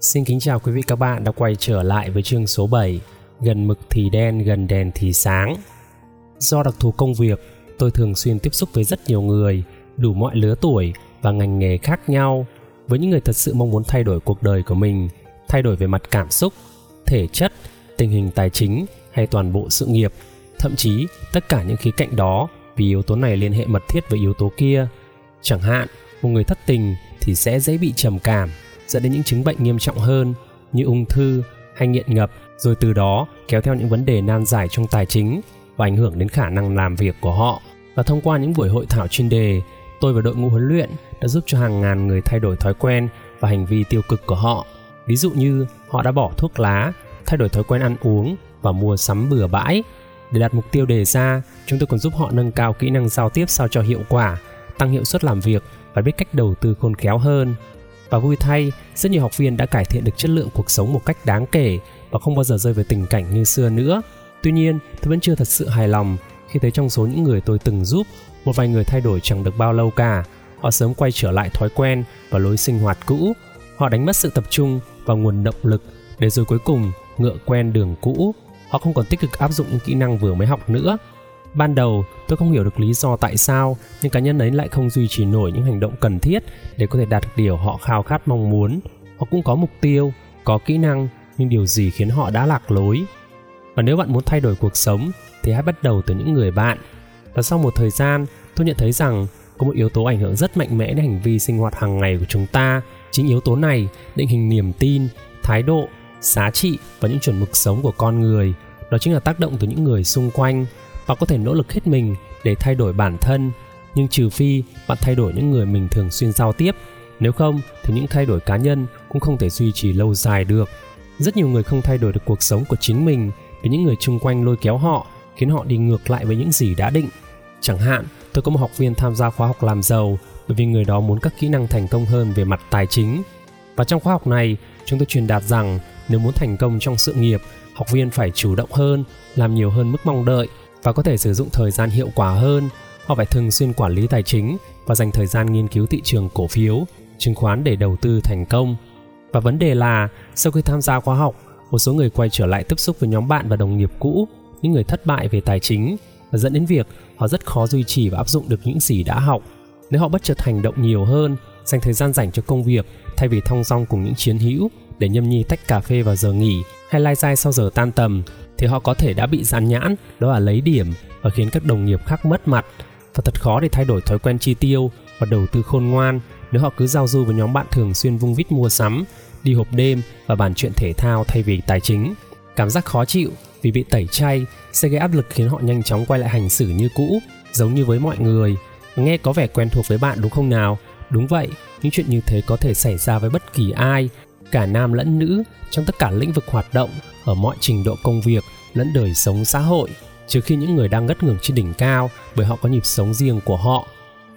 Xin 0.00 0.24
kính 0.24 0.40
chào 0.40 0.60
quý 0.60 0.72
vị 0.72 0.82
các 0.82 0.96
bạn 0.96 1.24
đã 1.24 1.32
quay 1.32 1.56
trở 1.56 1.82
lại 1.82 2.10
với 2.10 2.22
chương 2.22 2.46
số 2.46 2.66
7 2.66 3.00
Gần 3.40 3.66
mực 3.66 3.78
thì 3.90 4.10
đen, 4.10 4.38
gần 4.38 4.66
đèn 4.66 4.90
thì 4.94 5.12
sáng. 5.12 5.56
Do 6.38 6.62
đặc 6.62 6.74
thù 6.80 6.90
công 6.90 7.14
việc, 7.14 7.40
tôi 7.78 7.90
thường 7.90 8.14
xuyên 8.14 8.38
tiếp 8.38 8.54
xúc 8.54 8.68
với 8.72 8.84
rất 8.84 9.00
nhiều 9.06 9.22
người 9.22 9.64
đủ 9.96 10.14
mọi 10.14 10.36
lứa 10.36 10.54
tuổi 10.60 10.92
và 11.22 11.30
ngành 11.30 11.58
nghề 11.58 11.78
khác 11.78 12.08
nhau 12.08 12.46
với 12.88 12.98
những 12.98 13.10
người 13.10 13.20
thật 13.20 13.36
sự 13.36 13.54
mong 13.54 13.70
muốn 13.70 13.84
thay 13.84 14.04
đổi 14.04 14.20
cuộc 14.20 14.42
đời 14.42 14.62
của 14.62 14.74
mình 14.74 15.08
thay 15.48 15.62
đổi 15.62 15.76
về 15.76 15.86
mặt 15.86 16.02
cảm 16.10 16.30
xúc 16.30 16.52
thể 17.06 17.26
chất 17.26 17.52
tình 17.96 18.10
hình 18.10 18.30
tài 18.30 18.50
chính 18.50 18.86
hay 19.12 19.26
toàn 19.26 19.52
bộ 19.52 19.70
sự 19.70 19.86
nghiệp. 19.86 20.12
Thậm 20.58 20.76
chí 20.76 21.06
tất 21.32 21.48
cả 21.48 21.62
những 21.62 21.76
khía 21.76 21.90
cạnh 21.96 22.16
đó 22.16 22.48
vì 22.76 22.84
yếu 22.84 23.02
tố 23.02 23.16
này 23.16 23.36
liên 23.36 23.52
hệ 23.52 23.66
mật 23.66 23.82
thiết 23.88 24.10
với 24.10 24.18
yếu 24.18 24.34
tố 24.34 24.52
kia. 24.56 24.86
Chẳng 25.42 25.60
hạn 25.60 25.88
một 26.22 26.28
người 26.28 26.44
thất 26.44 26.58
tình 26.66 26.94
thì 27.20 27.34
sẽ 27.34 27.60
dễ 27.60 27.78
bị 27.78 27.92
trầm 27.96 28.18
cảm 28.18 28.50
dẫn 28.88 29.02
đến 29.02 29.12
những 29.12 29.22
chứng 29.22 29.44
bệnh 29.44 29.62
nghiêm 29.62 29.78
trọng 29.78 29.98
hơn 29.98 30.34
như 30.72 30.84
ung 30.84 31.04
thư 31.04 31.42
hay 31.76 31.88
nghiện 31.88 32.14
ngập, 32.14 32.30
rồi 32.58 32.74
từ 32.74 32.92
đó 32.92 33.26
kéo 33.48 33.60
theo 33.60 33.74
những 33.74 33.88
vấn 33.88 34.06
đề 34.06 34.20
nan 34.20 34.44
giải 34.44 34.68
trong 34.70 34.86
tài 34.86 35.06
chính 35.06 35.40
và 35.76 35.86
ảnh 35.86 35.96
hưởng 35.96 36.18
đến 36.18 36.28
khả 36.28 36.50
năng 36.50 36.76
làm 36.76 36.96
việc 36.96 37.14
của 37.20 37.32
họ. 37.32 37.62
Và 37.94 38.02
thông 38.02 38.20
qua 38.20 38.38
những 38.38 38.52
buổi 38.56 38.68
hội 38.68 38.86
thảo 38.88 39.08
chuyên 39.08 39.28
đề, 39.28 39.62
tôi 40.00 40.12
và 40.12 40.20
đội 40.20 40.36
ngũ 40.36 40.48
huấn 40.48 40.68
luyện 40.68 40.90
đã 41.20 41.28
giúp 41.28 41.44
cho 41.46 41.58
hàng 41.58 41.80
ngàn 41.80 42.06
người 42.06 42.20
thay 42.20 42.40
đổi 42.40 42.56
thói 42.56 42.74
quen 42.74 43.08
và 43.40 43.48
hành 43.48 43.66
vi 43.66 43.84
tiêu 43.84 44.02
cực 44.08 44.26
của 44.26 44.34
họ. 44.34 44.66
Ví 45.06 45.16
dụ 45.16 45.30
như, 45.30 45.66
họ 45.88 46.02
đã 46.02 46.12
bỏ 46.12 46.32
thuốc 46.36 46.60
lá, 46.60 46.92
thay 47.26 47.38
đổi 47.38 47.48
thói 47.48 47.64
quen 47.64 47.82
ăn 47.82 47.96
uống 48.00 48.36
và 48.62 48.72
mua 48.72 48.96
sắm 48.96 49.30
bừa 49.30 49.46
bãi. 49.46 49.82
Để 50.30 50.40
đạt 50.40 50.54
mục 50.54 50.64
tiêu 50.70 50.86
đề 50.86 51.04
ra, 51.04 51.42
chúng 51.66 51.78
tôi 51.78 51.86
còn 51.86 51.98
giúp 51.98 52.12
họ 52.16 52.30
nâng 52.30 52.52
cao 52.52 52.72
kỹ 52.72 52.90
năng 52.90 53.08
giao 53.08 53.30
tiếp 53.30 53.44
sao 53.48 53.68
cho 53.68 53.82
hiệu 53.82 54.00
quả, 54.08 54.38
tăng 54.78 54.90
hiệu 54.90 55.04
suất 55.04 55.24
làm 55.24 55.40
việc 55.40 55.62
và 55.94 56.02
biết 56.02 56.12
cách 56.16 56.34
đầu 56.34 56.54
tư 56.54 56.74
khôn 56.80 56.94
khéo 56.94 57.18
hơn 57.18 57.54
và 58.10 58.18
vui 58.18 58.36
thay. 58.36 58.72
Rất 58.94 59.12
nhiều 59.12 59.22
học 59.22 59.36
viên 59.36 59.56
đã 59.56 59.66
cải 59.66 59.84
thiện 59.84 60.04
được 60.04 60.16
chất 60.16 60.30
lượng 60.30 60.48
cuộc 60.54 60.70
sống 60.70 60.92
một 60.92 61.04
cách 61.06 61.26
đáng 61.26 61.46
kể 61.46 61.78
và 62.10 62.18
không 62.18 62.34
bao 62.34 62.44
giờ 62.44 62.56
rơi 62.56 62.72
vào 62.72 62.84
tình 62.88 63.06
cảnh 63.06 63.34
như 63.34 63.44
xưa 63.44 63.70
nữa. 63.70 64.02
Tuy 64.42 64.52
nhiên, 64.52 64.78
tôi 65.00 65.10
vẫn 65.10 65.20
chưa 65.20 65.34
thật 65.34 65.48
sự 65.48 65.68
hài 65.68 65.88
lòng 65.88 66.16
khi 66.48 66.58
thấy 66.58 66.70
trong 66.70 66.90
số 66.90 67.06
những 67.06 67.22
người 67.22 67.40
tôi 67.40 67.58
từng 67.58 67.84
giúp, 67.84 68.06
một 68.44 68.56
vài 68.56 68.68
người 68.68 68.84
thay 68.84 69.00
đổi 69.00 69.20
chẳng 69.20 69.44
được 69.44 69.56
bao 69.58 69.72
lâu 69.72 69.90
cả. 69.90 70.24
Họ 70.60 70.70
sớm 70.70 70.94
quay 70.94 71.12
trở 71.12 71.30
lại 71.30 71.50
thói 71.54 71.68
quen 71.74 72.04
và 72.30 72.38
lối 72.38 72.56
sinh 72.56 72.78
hoạt 72.78 72.98
cũ. 73.06 73.32
Họ 73.76 73.88
đánh 73.88 74.06
mất 74.06 74.16
sự 74.16 74.30
tập 74.34 74.44
trung 74.50 74.80
và 75.04 75.14
nguồn 75.14 75.44
động 75.44 75.54
lực 75.62 75.82
để 76.18 76.30
rồi 76.30 76.44
cuối 76.44 76.58
cùng 76.58 76.92
ngựa 77.18 77.36
quen 77.44 77.72
đường 77.72 77.94
cũ. 78.00 78.34
Họ 78.70 78.78
không 78.78 78.94
còn 78.94 79.06
tích 79.06 79.20
cực 79.20 79.38
áp 79.38 79.52
dụng 79.52 79.66
những 79.70 79.80
kỹ 79.84 79.94
năng 79.94 80.18
vừa 80.18 80.34
mới 80.34 80.46
học 80.46 80.70
nữa 80.70 80.98
ban 81.54 81.74
đầu, 81.74 82.04
tôi 82.28 82.36
không 82.36 82.52
hiểu 82.52 82.64
được 82.64 82.80
lý 82.80 82.92
do 82.92 83.16
tại 83.16 83.36
sao, 83.36 83.76
nhưng 84.02 84.12
cá 84.12 84.20
nhân 84.20 84.38
ấy 84.38 84.50
lại 84.50 84.68
không 84.68 84.90
duy 84.90 85.08
trì 85.08 85.24
nổi 85.24 85.52
những 85.52 85.64
hành 85.64 85.80
động 85.80 85.92
cần 86.00 86.18
thiết 86.18 86.42
để 86.76 86.86
có 86.86 86.98
thể 86.98 87.04
đạt 87.04 87.22
được 87.22 87.32
điều 87.36 87.56
họ 87.56 87.76
khao 87.76 88.02
khát 88.02 88.28
mong 88.28 88.50
muốn. 88.50 88.80
Họ 89.18 89.26
cũng 89.30 89.42
có 89.42 89.54
mục 89.54 89.70
tiêu, 89.80 90.12
có 90.44 90.58
kỹ 90.66 90.78
năng, 90.78 91.08
nhưng 91.38 91.48
điều 91.48 91.66
gì 91.66 91.90
khiến 91.90 92.08
họ 92.08 92.30
đã 92.30 92.46
lạc 92.46 92.70
lối? 92.70 93.04
Và 93.74 93.82
nếu 93.82 93.96
bạn 93.96 94.12
muốn 94.12 94.22
thay 94.26 94.40
đổi 94.40 94.54
cuộc 94.54 94.76
sống, 94.76 95.10
thì 95.42 95.52
hãy 95.52 95.62
bắt 95.62 95.82
đầu 95.82 96.02
từ 96.02 96.14
những 96.14 96.32
người 96.32 96.50
bạn. 96.50 96.78
Và 97.34 97.42
sau 97.42 97.58
một 97.58 97.74
thời 97.74 97.90
gian, 97.90 98.26
tôi 98.56 98.66
nhận 98.66 98.76
thấy 98.76 98.92
rằng 98.92 99.26
có 99.58 99.66
một 99.66 99.74
yếu 99.74 99.88
tố 99.88 100.04
ảnh 100.04 100.18
hưởng 100.18 100.36
rất 100.36 100.56
mạnh 100.56 100.78
mẽ 100.78 100.86
đến 100.86 101.06
hành 101.06 101.20
vi 101.22 101.38
sinh 101.38 101.58
hoạt 101.58 101.74
hàng 101.74 101.98
ngày 101.98 102.16
của 102.18 102.24
chúng 102.28 102.46
ta. 102.46 102.82
Chính 103.10 103.28
yếu 103.28 103.40
tố 103.40 103.56
này 103.56 103.88
định 104.16 104.28
hình 104.28 104.48
niềm 104.48 104.72
tin, 104.72 105.08
thái 105.42 105.62
độ, 105.62 105.88
giá 106.20 106.50
trị 106.50 106.78
và 107.00 107.08
những 107.08 107.20
chuẩn 107.20 107.40
mực 107.40 107.56
sống 107.56 107.82
của 107.82 107.92
con 107.96 108.20
người. 108.20 108.54
Đó 108.90 108.98
chính 108.98 109.14
là 109.14 109.20
tác 109.20 109.40
động 109.40 109.56
từ 109.60 109.68
những 109.68 109.84
người 109.84 110.04
xung 110.04 110.30
quanh 110.30 110.66
bạn 111.08 111.16
có 111.20 111.26
thể 111.26 111.38
nỗ 111.38 111.54
lực 111.54 111.72
hết 111.72 111.86
mình 111.86 112.16
để 112.44 112.54
thay 112.54 112.74
đổi 112.74 112.92
bản 112.92 113.18
thân, 113.18 113.50
nhưng 113.94 114.08
trừ 114.08 114.28
phi 114.30 114.62
bạn 114.88 114.98
thay 115.00 115.14
đổi 115.14 115.32
những 115.32 115.50
người 115.50 115.66
mình 115.66 115.88
thường 115.88 116.10
xuyên 116.10 116.32
giao 116.32 116.52
tiếp. 116.52 116.74
Nếu 117.20 117.32
không, 117.32 117.60
thì 117.82 117.94
những 117.94 118.06
thay 118.06 118.26
đổi 118.26 118.40
cá 118.40 118.56
nhân 118.56 118.86
cũng 119.08 119.20
không 119.20 119.38
thể 119.38 119.50
duy 119.50 119.72
trì 119.72 119.92
lâu 119.92 120.14
dài 120.14 120.44
được. 120.44 120.68
Rất 121.18 121.36
nhiều 121.36 121.48
người 121.48 121.62
không 121.62 121.82
thay 121.82 121.98
đổi 121.98 122.12
được 122.12 122.20
cuộc 122.24 122.42
sống 122.42 122.64
của 122.64 122.76
chính 122.80 123.04
mình 123.04 123.30
vì 123.62 123.70
những 123.70 123.84
người 123.84 123.96
chung 124.00 124.18
quanh 124.18 124.44
lôi 124.44 124.56
kéo 124.56 124.76
họ, 124.76 125.06
khiến 125.36 125.50
họ 125.50 125.64
đi 125.64 125.78
ngược 125.78 126.10
lại 126.10 126.24
với 126.24 126.36
những 126.36 126.52
gì 126.52 126.74
đã 126.74 126.90
định. 126.90 127.08
Chẳng 127.60 127.78
hạn, 127.78 128.04
tôi 128.32 128.42
có 128.42 128.50
một 128.50 128.60
học 128.60 128.76
viên 128.76 128.94
tham 128.94 129.14
gia 129.14 129.30
khóa 129.30 129.46
học 129.46 129.62
làm 129.62 129.82
giàu 129.82 130.18
bởi 130.48 130.56
vì 130.56 130.66
người 130.66 130.84
đó 130.84 131.00
muốn 131.00 131.20
các 131.20 131.32
kỹ 131.40 131.48
năng 131.48 131.68
thành 131.68 131.88
công 131.88 132.06
hơn 132.06 132.32
về 132.32 132.44
mặt 132.44 132.60
tài 132.70 132.86
chính. 132.86 133.22
Và 133.76 133.84
trong 133.84 134.00
khóa 134.00 134.12
học 134.12 134.26
này, 134.26 134.56
chúng 134.84 134.98
tôi 134.98 135.06
truyền 135.06 135.26
đạt 135.26 135.42
rằng 135.42 135.78
nếu 136.08 136.18
muốn 136.18 136.32
thành 136.32 136.56
công 136.56 136.78
trong 136.80 136.96
sự 136.96 137.12
nghiệp, 137.12 137.40
học 137.74 137.90
viên 137.90 138.10
phải 138.10 138.30
chủ 138.30 138.54
động 138.54 138.72
hơn, 138.72 139.04
làm 139.36 139.54
nhiều 139.54 139.70
hơn 139.70 139.92
mức 139.92 139.98
mong 140.04 140.24
đợi 140.24 140.48
và 140.82 140.92
có 140.92 141.02
thể 141.02 141.16
sử 141.16 141.34
dụng 141.34 141.48
thời 141.52 141.70
gian 141.70 141.90
hiệu 141.90 142.08
quả 142.14 142.30
hơn. 142.30 142.68
Họ 143.06 143.14
phải 143.14 143.26
thường 143.26 143.50
xuyên 143.50 143.72
quản 143.72 143.92
lý 143.92 144.06
tài 144.06 144.22
chính 144.22 144.56
và 144.86 144.94
dành 144.94 145.10
thời 145.10 145.26
gian 145.26 145.52
nghiên 145.52 145.68
cứu 145.68 145.86
thị 145.86 146.00
trường 146.04 146.28
cổ 146.34 146.46
phiếu, 146.46 146.84
chứng 147.18 147.34
khoán 147.34 147.64
để 147.64 147.76
đầu 147.76 147.96
tư 147.96 148.20
thành 148.20 148.46
công. 148.46 148.76
Và 149.32 149.40
vấn 149.40 149.58
đề 149.58 149.74
là, 149.74 150.08
sau 150.34 150.52
khi 150.52 150.62
tham 150.62 150.80
gia 150.80 151.00
khóa 151.00 151.16
học, 151.16 151.34
một 151.70 151.78
số 151.78 151.92
người 151.92 152.10
quay 152.10 152.28
trở 152.30 152.46
lại 152.46 152.64
tiếp 152.64 152.80
xúc 152.80 153.00
với 153.00 153.08
nhóm 153.08 153.28
bạn 153.28 153.48
và 153.48 153.56
đồng 153.56 153.76
nghiệp 153.76 153.90
cũ, 153.98 154.28
những 154.62 154.72
người 154.72 154.84
thất 154.84 155.06
bại 155.06 155.28
về 155.28 155.40
tài 155.40 155.60
chính, 155.60 155.96
và 156.30 156.38
dẫn 156.38 156.52
đến 156.52 156.66
việc 156.66 156.86
họ 157.16 157.28
rất 157.28 157.46
khó 157.46 157.66
duy 157.66 157.84
trì 157.84 158.08
và 158.08 158.18
áp 158.18 158.28
dụng 158.28 158.48
được 158.48 158.60
những 158.64 158.80
gì 158.80 159.02
đã 159.02 159.18
học. 159.18 159.42
Nếu 159.90 160.00
họ 160.00 160.08
bất 160.08 160.22
chợt 160.22 160.42
hành 160.42 160.62
động 160.62 160.82
nhiều 160.82 161.04
hơn, 161.04 161.36
dành 161.64 161.80
thời 161.80 161.92
gian 161.92 162.12
dành 162.12 162.32
cho 162.32 162.42
công 162.46 162.64
việc 162.64 162.86
thay 163.16 163.28
vì 163.28 163.40
thong 163.40 163.64
dong 163.64 163.86
cùng 163.86 164.04
những 164.04 164.14
chiến 164.14 164.38
hữu 164.38 164.70
để 164.98 165.08
nhâm 165.08 165.28
nhi 165.28 165.44
tách 165.48 165.68
cà 165.68 165.80
phê 165.80 166.02
vào 166.02 166.16
giờ 166.16 166.32
nghỉ 166.32 166.62
hay 166.90 167.00
lai 167.00 167.14
dai 167.14 167.36
sau 167.36 167.52
giờ 167.52 167.70
tan 167.74 167.92
tầm 167.92 168.22
thì 168.58 168.66
họ 168.66 168.78
có 168.78 168.94
thể 168.94 169.12
đã 169.12 169.26
bị 169.26 169.44
dán 169.44 169.68
nhãn, 169.68 169.94
đó 170.20 170.32
là 170.32 170.38
lấy 170.38 170.60
điểm 170.60 170.86
và 171.22 171.30
khiến 171.30 171.50
các 171.50 171.64
đồng 171.64 171.84
nghiệp 171.84 172.00
khác 172.06 172.26
mất 172.26 172.48
mặt. 172.48 172.66
Và 173.14 173.22
thật 173.24 173.40
khó 173.40 173.60
để 173.60 173.68
thay 173.68 173.84
đổi 173.84 174.00
thói 174.00 174.18
quen 174.18 174.38
chi 174.38 174.54
tiêu 174.54 174.90
và 175.18 175.26
đầu 175.30 175.46
tư 175.52 175.62
khôn 175.62 175.84
ngoan 175.84 176.20
nếu 176.52 176.62
họ 176.62 176.70
cứ 176.76 176.86
giao 176.86 177.06
du 177.06 177.24
với 177.24 177.34
nhóm 177.34 177.52
bạn 177.52 177.66
thường 177.70 177.94
xuyên 177.94 178.16
vung 178.16 178.34
vít 178.34 178.52
mua 178.52 178.68
sắm, 178.68 179.04
đi 179.42 179.54
hộp 179.54 179.72
đêm 179.72 180.02
và 180.26 180.34
bàn 180.34 180.54
chuyện 180.54 180.72
thể 180.76 180.92
thao 180.92 181.24
thay 181.24 181.42
vì 181.42 181.60
tài 181.66 181.80
chính. 181.80 182.14
Cảm 182.56 182.70
giác 182.70 182.84
khó 182.84 183.04
chịu 183.04 183.30
vì 183.62 183.70
bị 183.70 183.82
tẩy 183.82 184.06
chay 184.06 184.46
sẽ 184.72 184.88
gây 184.88 185.00
áp 185.00 185.14
lực 185.14 185.26
khiến 185.30 185.48
họ 185.48 185.58
nhanh 185.62 185.82
chóng 185.82 186.06
quay 186.06 186.20
lại 186.20 186.30
hành 186.30 186.48
xử 186.48 186.68
như 186.68 186.88
cũ, 186.94 187.18
giống 187.52 187.74
như 187.74 187.84
với 187.84 187.98
mọi 187.98 188.18
người. 188.18 188.56
Nghe 188.96 189.16
có 189.16 189.32
vẻ 189.32 189.46
quen 189.46 189.68
thuộc 189.68 189.88
với 189.88 189.98
bạn 189.98 190.18
đúng 190.20 190.30
không 190.30 190.48
nào? 190.48 190.78
Đúng 191.10 191.26
vậy, 191.26 191.48
những 191.82 191.92
chuyện 191.92 192.06
như 192.08 192.20
thế 192.26 192.42
có 192.46 192.56
thể 192.56 192.74
xảy 192.74 192.98
ra 192.98 193.18
với 193.18 193.30
bất 193.30 193.52
kỳ 193.52 193.70
ai 193.70 194.08
cả 194.52 194.66
nam 194.66 194.92
lẫn 194.92 195.18
nữ 195.18 195.42
trong 195.70 195.84
tất 195.84 195.98
cả 195.98 196.10
lĩnh 196.10 196.32
vực 196.32 196.44
hoạt 196.46 196.74
động, 196.74 196.90
ở 197.24 197.34
mọi 197.34 197.56
trình 197.60 197.84
độ 197.84 197.96
công 198.02 198.20
việc 198.20 198.44
lẫn 198.74 198.92
đời 198.94 199.14
sống 199.14 199.44
xã 199.44 199.58
hội, 199.58 199.90
trừ 200.26 200.40
khi 200.40 200.56
những 200.56 200.76
người 200.76 200.88
đang 200.88 201.06
ngất 201.06 201.22
ngưởng 201.22 201.38
trên 201.42 201.54
đỉnh 201.54 201.74
cao 201.74 202.10
bởi 202.36 202.46
họ 202.46 202.56
có 202.56 202.68
nhịp 202.68 202.86
sống 202.86 203.14
riêng 203.14 203.40
của 203.44 203.56
họ. 203.56 203.86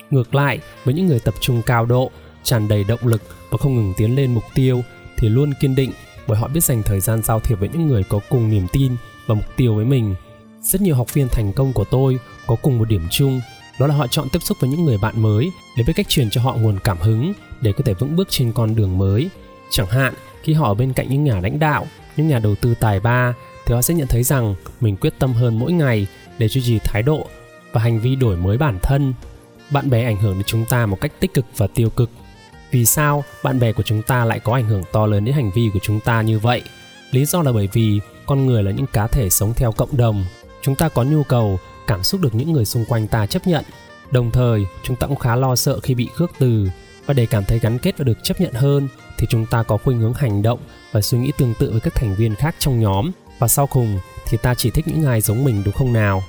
Ngược 0.09 0.35
lại, 0.35 0.59
với 0.83 0.93
những 0.93 1.07
người 1.07 1.19
tập 1.19 1.33
trung 1.39 1.61
cao 1.65 1.85
độ, 1.85 2.11
tràn 2.43 2.67
đầy 2.67 2.83
động 2.83 3.07
lực 3.07 3.21
và 3.49 3.57
không 3.57 3.75
ngừng 3.75 3.93
tiến 3.97 4.15
lên 4.15 4.33
mục 4.33 4.43
tiêu 4.55 4.83
thì 5.17 5.29
luôn 5.29 5.53
kiên 5.61 5.75
định 5.75 5.91
bởi 6.27 6.37
họ 6.37 6.47
biết 6.47 6.63
dành 6.63 6.83
thời 6.83 6.99
gian 6.99 7.21
giao 7.23 7.39
thiệp 7.39 7.59
với 7.59 7.69
những 7.69 7.87
người 7.87 8.03
có 8.03 8.19
cùng 8.29 8.49
niềm 8.49 8.67
tin 8.71 8.95
và 9.27 9.35
mục 9.35 9.45
tiêu 9.55 9.75
với 9.75 9.85
mình. 9.85 10.15
Rất 10.61 10.81
nhiều 10.81 10.95
học 10.95 11.13
viên 11.13 11.27
thành 11.27 11.53
công 11.53 11.73
của 11.73 11.83
tôi 11.83 12.19
có 12.47 12.55
cùng 12.61 12.79
một 12.79 12.85
điểm 12.85 13.07
chung, 13.11 13.41
đó 13.79 13.87
là 13.87 13.95
họ 13.95 14.07
chọn 14.07 14.29
tiếp 14.29 14.39
xúc 14.41 14.57
với 14.59 14.69
những 14.69 14.85
người 14.85 14.97
bạn 14.97 15.21
mới 15.21 15.51
để 15.77 15.83
biết 15.87 15.93
cách 15.95 16.09
truyền 16.09 16.29
cho 16.29 16.41
họ 16.41 16.55
nguồn 16.55 16.79
cảm 16.79 16.97
hứng 16.99 17.33
để 17.61 17.73
có 17.73 17.83
thể 17.85 17.93
vững 17.93 18.15
bước 18.15 18.29
trên 18.29 18.51
con 18.51 18.75
đường 18.75 18.97
mới 18.97 19.29
chẳng 19.71 19.87
hạn, 19.87 20.13
khi 20.43 20.53
họ 20.53 20.67
ở 20.67 20.73
bên 20.73 20.93
cạnh 20.93 21.09
những 21.09 21.23
nhà 21.23 21.39
lãnh 21.41 21.59
đạo, 21.59 21.87
những 22.17 22.27
nhà 22.27 22.39
đầu 22.39 22.55
tư 22.55 22.75
tài 22.79 22.99
ba, 22.99 23.33
thì 23.65 23.75
họ 23.75 23.81
sẽ 23.81 23.93
nhận 23.93 24.07
thấy 24.07 24.23
rằng 24.23 24.55
mình 24.81 24.97
quyết 24.97 25.13
tâm 25.19 25.33
hơn 25.33 25.59
mỗi 25.59 25.71
ngày 25.71 26.07
để 26.37 26.47
duy 26.47 26.61
trì 26.61 26.79
thái 26.79 27.03
độ 27.03 27.27
và 27.71 27.81
hành 27.81 27.99
vi 27.99 28.15
đổi 28.15 28.37
mới 28.37 28.57
bản 28.57 28.79
thân. 28.81 29.13
Bạn 29.71 29.89
bè 29.89 30.03
ảnh 30.03 30.17
hưởng 30.17 30.33
đến 30.33 30.43
chúng 30.43 30.65
ta 30.65 30.85
một 30.85 31.01
cách 31.01 31.11
tích 31.19 31.33
cực 31.33 31.45
và 31.57 31.67
tiêu 31.67 31.89
cực. 31.89 32.09
Vì 32.71 32.85
sao 32.85 33.23
bạn 33.43 33.59
bè 33.59 33.73
của 33.73 33.83
chúng 33.83 34.01
ta 34.01 34.25
lại 34.25 34.39
có 34.39 34.53
ảnh 34.53 34.67
hưởng 34.67 34.83
to 34.91 35.05
lớn 35.05 35.25
đến 35.25 35.35
hành 35.35 35.51
vi 35.55 35.69
của 35.73 35.79
chúng 35.81 35.99
ta 35.99 36.21
như 36.21 36.39
vậy? 36.39 36.61
Lý 37.11 37.25
do 37.25 37.41
là 37.41 37.51
bởi 37.51 37.69
vì 37.73 37.99
con 38.25 38.45
người 38.45 38.63
là 38.63 38.71
những 38.71 38.85
cá 38.93 39.07
thể 39.07 39.29
sống 39.29 39.53
theo 39.53 39.71
cộng 39.71 39.97
đồng. 39.97 40.25
Chúng 40.61 40.75
ta 40.75 40.89
có 40.89 41.03
nhu 41.03 41.23
cầu, 41.23 41.59
cảm 41.87 42.03
xúc 42.03 42.21
được 42.21 42.35
những 42.35 42.51
người 42.51 42.65
xung 42.65 42.85
quanh 42.85 43.07
ta 43.07 43.25
chấp 43.25 43.47
nhận. 43.47 43.63
Đồng 44.11 44.31
thời, 44.31 44.65
chúng 44.83 44.95
ta 44.95 45.07
cũng 45.07 45.19
khá 45.19 45.35
lo 45.35 45.55
sợ 45.55 45.79
khi 45.79 45.95
bị 45.95 46.09
khước 46.15 46.31
từ 46.39 46.69
và 47.05 47.13
để 47.13 47.25
cảm 47.25 47.43
thấy 47.45 47.59
gắn 47.59 47.79
kết 47.79 47.97
và 47.97 48.03
được 48.03 48.17
chấp 48.23 48.41
nhận 48.41 48.53
hơn 48.53 48.87
thì 49.21 49.27
chúng 49.29 49.45
ta 49.45 49.63
có 49.63 49.77
khuynh 49.77 49.99
hướng 49.99 50.13
hành 50.13 50.41
động 50.41 50.59
và 50.91 51.01
suy 51.01 51.17
nghĩ 51.17 51.31
tương 51.37 51.53
tự 51.59 51.71
với 51.71 51.79
các 51.79 51.95
thành 51.95 52.15
viên 52.15 52.35
khác 52.35 52.55
trong 52.59 52.79
nhóm. 52.79 53.11
Và 53.39 53.47
sau 53.47 53.67
cùng 53.67 53.99
thì 54.25 54.37
ta 54.37 54.55
chỉ 54.55 54.71
thích 54.71 54.87
những 54.87 55.05
ai 55.05 55.21
giống 55.21 55.43
mình 55.43 55.61
đúng 55.65 55.73
không 55.73 55.93
nào? 55.93 56.23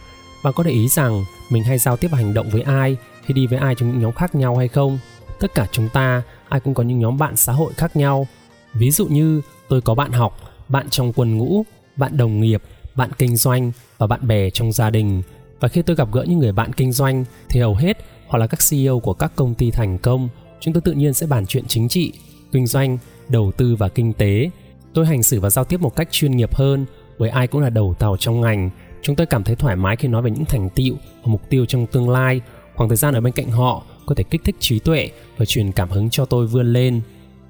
Bạn 0.44 0.52
có 0.56 0.62
để 0.62 0.70
ý 0.70 0.88
rằng 0.88 1.24
mình 1.50 1.62
hay 1.62 1.78
giao 1.78 1.96
tiếp 1.96 2.08
và 2.12 2.18
hành 2.18 2.34
động 2.34 2.50
với 2.50 2.62
ai 2.62 2.96
khi 3.24 3.34
đi 3.34 3.46
với 3.46 3.58
ai 3.58 3.74
trong 3.74 3.90
những 3.90 4.00
nhóm 4.00 4.12
khác 4.12 4.34
nhau 4.34 4.56
hay 4.56 4.68
không? 4.68 4.98
Tất 5.40 5.54
cả 5.54 5.66
chúng 5.72 5.88
ta, 5.88 6.22
ai 6.48 6.60
cũng 6.60 6.74
có 6.74 6.82
những 6.82 6.98
nhóm 6.98 7.18
bạn 7.18 7.36
xã 7.36 7.52
hội 7.52 7.72
khác 7.72 7.96
nhau. 7.96 8.26
Ví 8.74 8.90
dụ 8.90 9.06
như 9.06 9.42
tôi 9.68 9.80
có 9.80 9.94
bạn 9.94 10.12
học, 10.12 10.38
bạn 10.68 10.90
trong 10.90 11.12
quân 11.12 11.38
ngũ, 11.38 11.64
bạn 11.96 12.16
đồng 12.16 12.40
nghiệp, 12.40 12.62
bạn 12.94 13.10
kinh 13.18 13.36
doanh 13.36 13.72
và 13.98 14.06
bạn 14.06 14.26
bè 14.26 14.50
trong 14.50 14.72
gia 14.72 14.90
đình. 14.90 15.22
Và 15.60 15.68
khi 15.68 15.82
tôi 15.82 15.96
gặp 15.96 16.08
gỡ 16.12 16.24
những 16.28 16.38
người 16.38 16.52
bạn 16.52 16.72
kinh 16.72 16.92
doanh 16.92 17.24
thì 17.48 17.60
hầu 17.60 17.74
hết 17.74 17.98
họ 18.28 18.38
là 18.38 18.46
các 18.46 18.60
ceo 18.70 19.00
của 19.00 19.14
các 19.14 19.32
công 19.36 19.54
ty 19.54 19.70
thành 19.70 19.98
công. 19.98 20.28
Chúng 20.60 20.74
tôi 20.74 20.80
tự 20.80 20.92
nhiên 20.92 21.14
sẽ 21.14 21.26
bàn 21.26 21.46
chuyện 21.46 21.64
chính 21.68 21.88
trị 21.88 22.12
kinh 22.52 22.66
doanh, 22.66 22.98
đầu 23.28 23.52
tư 23.56 23.76
và 23.76 23.88
kinh 23.88 24.12
tế. 24.12 24.50
Tôi 24.94 25.06
hành 25.06 25.22
xử 25.22 25.40
và 25.40 25.50
giao 25.50 25.64
tiếp 25.64 25.80
một 25.80 25.96
cách 25.96 26.08
chuyên 26.10 26.36
nghiệp 26.36 26.54
hơn 26.54 26.86
bởi 27.18 27.30
ai 27.30 27.46
cũng 27.46 27.60
là 27.60 27.70
đầu 27.70 27.94
tàu 27.98 28.16
trong 28.16 28.40
ngành. 28.40 28.70
Chúng 29.02 29.16
tôi 29.16 29.26
cảm 29.26 29.44
thấy 29.44 29.56
thoải 29.56 29.76
mái 29.76 29.96
khi 29.96 30.08
nói 30.08 30.22
về 30.22 30.30
những 30.30 30.44
thành 30.44 30.68
tựu 30.70 30.94
và 30.94 31.32
mục 31.32 31.48
tiêu 31.48 31.66
trong 31.66 31.86
tương 31.86 32.10
lai. 32.10 32.40
Khoảng 32.74 32.88
thời 32.88 32.96
gian 32.96 33.14
ở 33.14 33.20
bên 33.20 33.32
cạnh 33.32 33.50
họ 33.50 33.82
có 34.06 34.14
thể 34.14 34.24
kích 34.24 34.40
thích 34.44 34.56
trí 34.60 34.78
tuệ 34.78 35.10
và 35.36 35.44
truyền 35.44 35.72
cảm 35.72 35.90
hứng 35.90 36.10
cho 36.10 36.24
tôi 36.24 36.46
vươn 36.46 36.72
lên. 36.72 37.00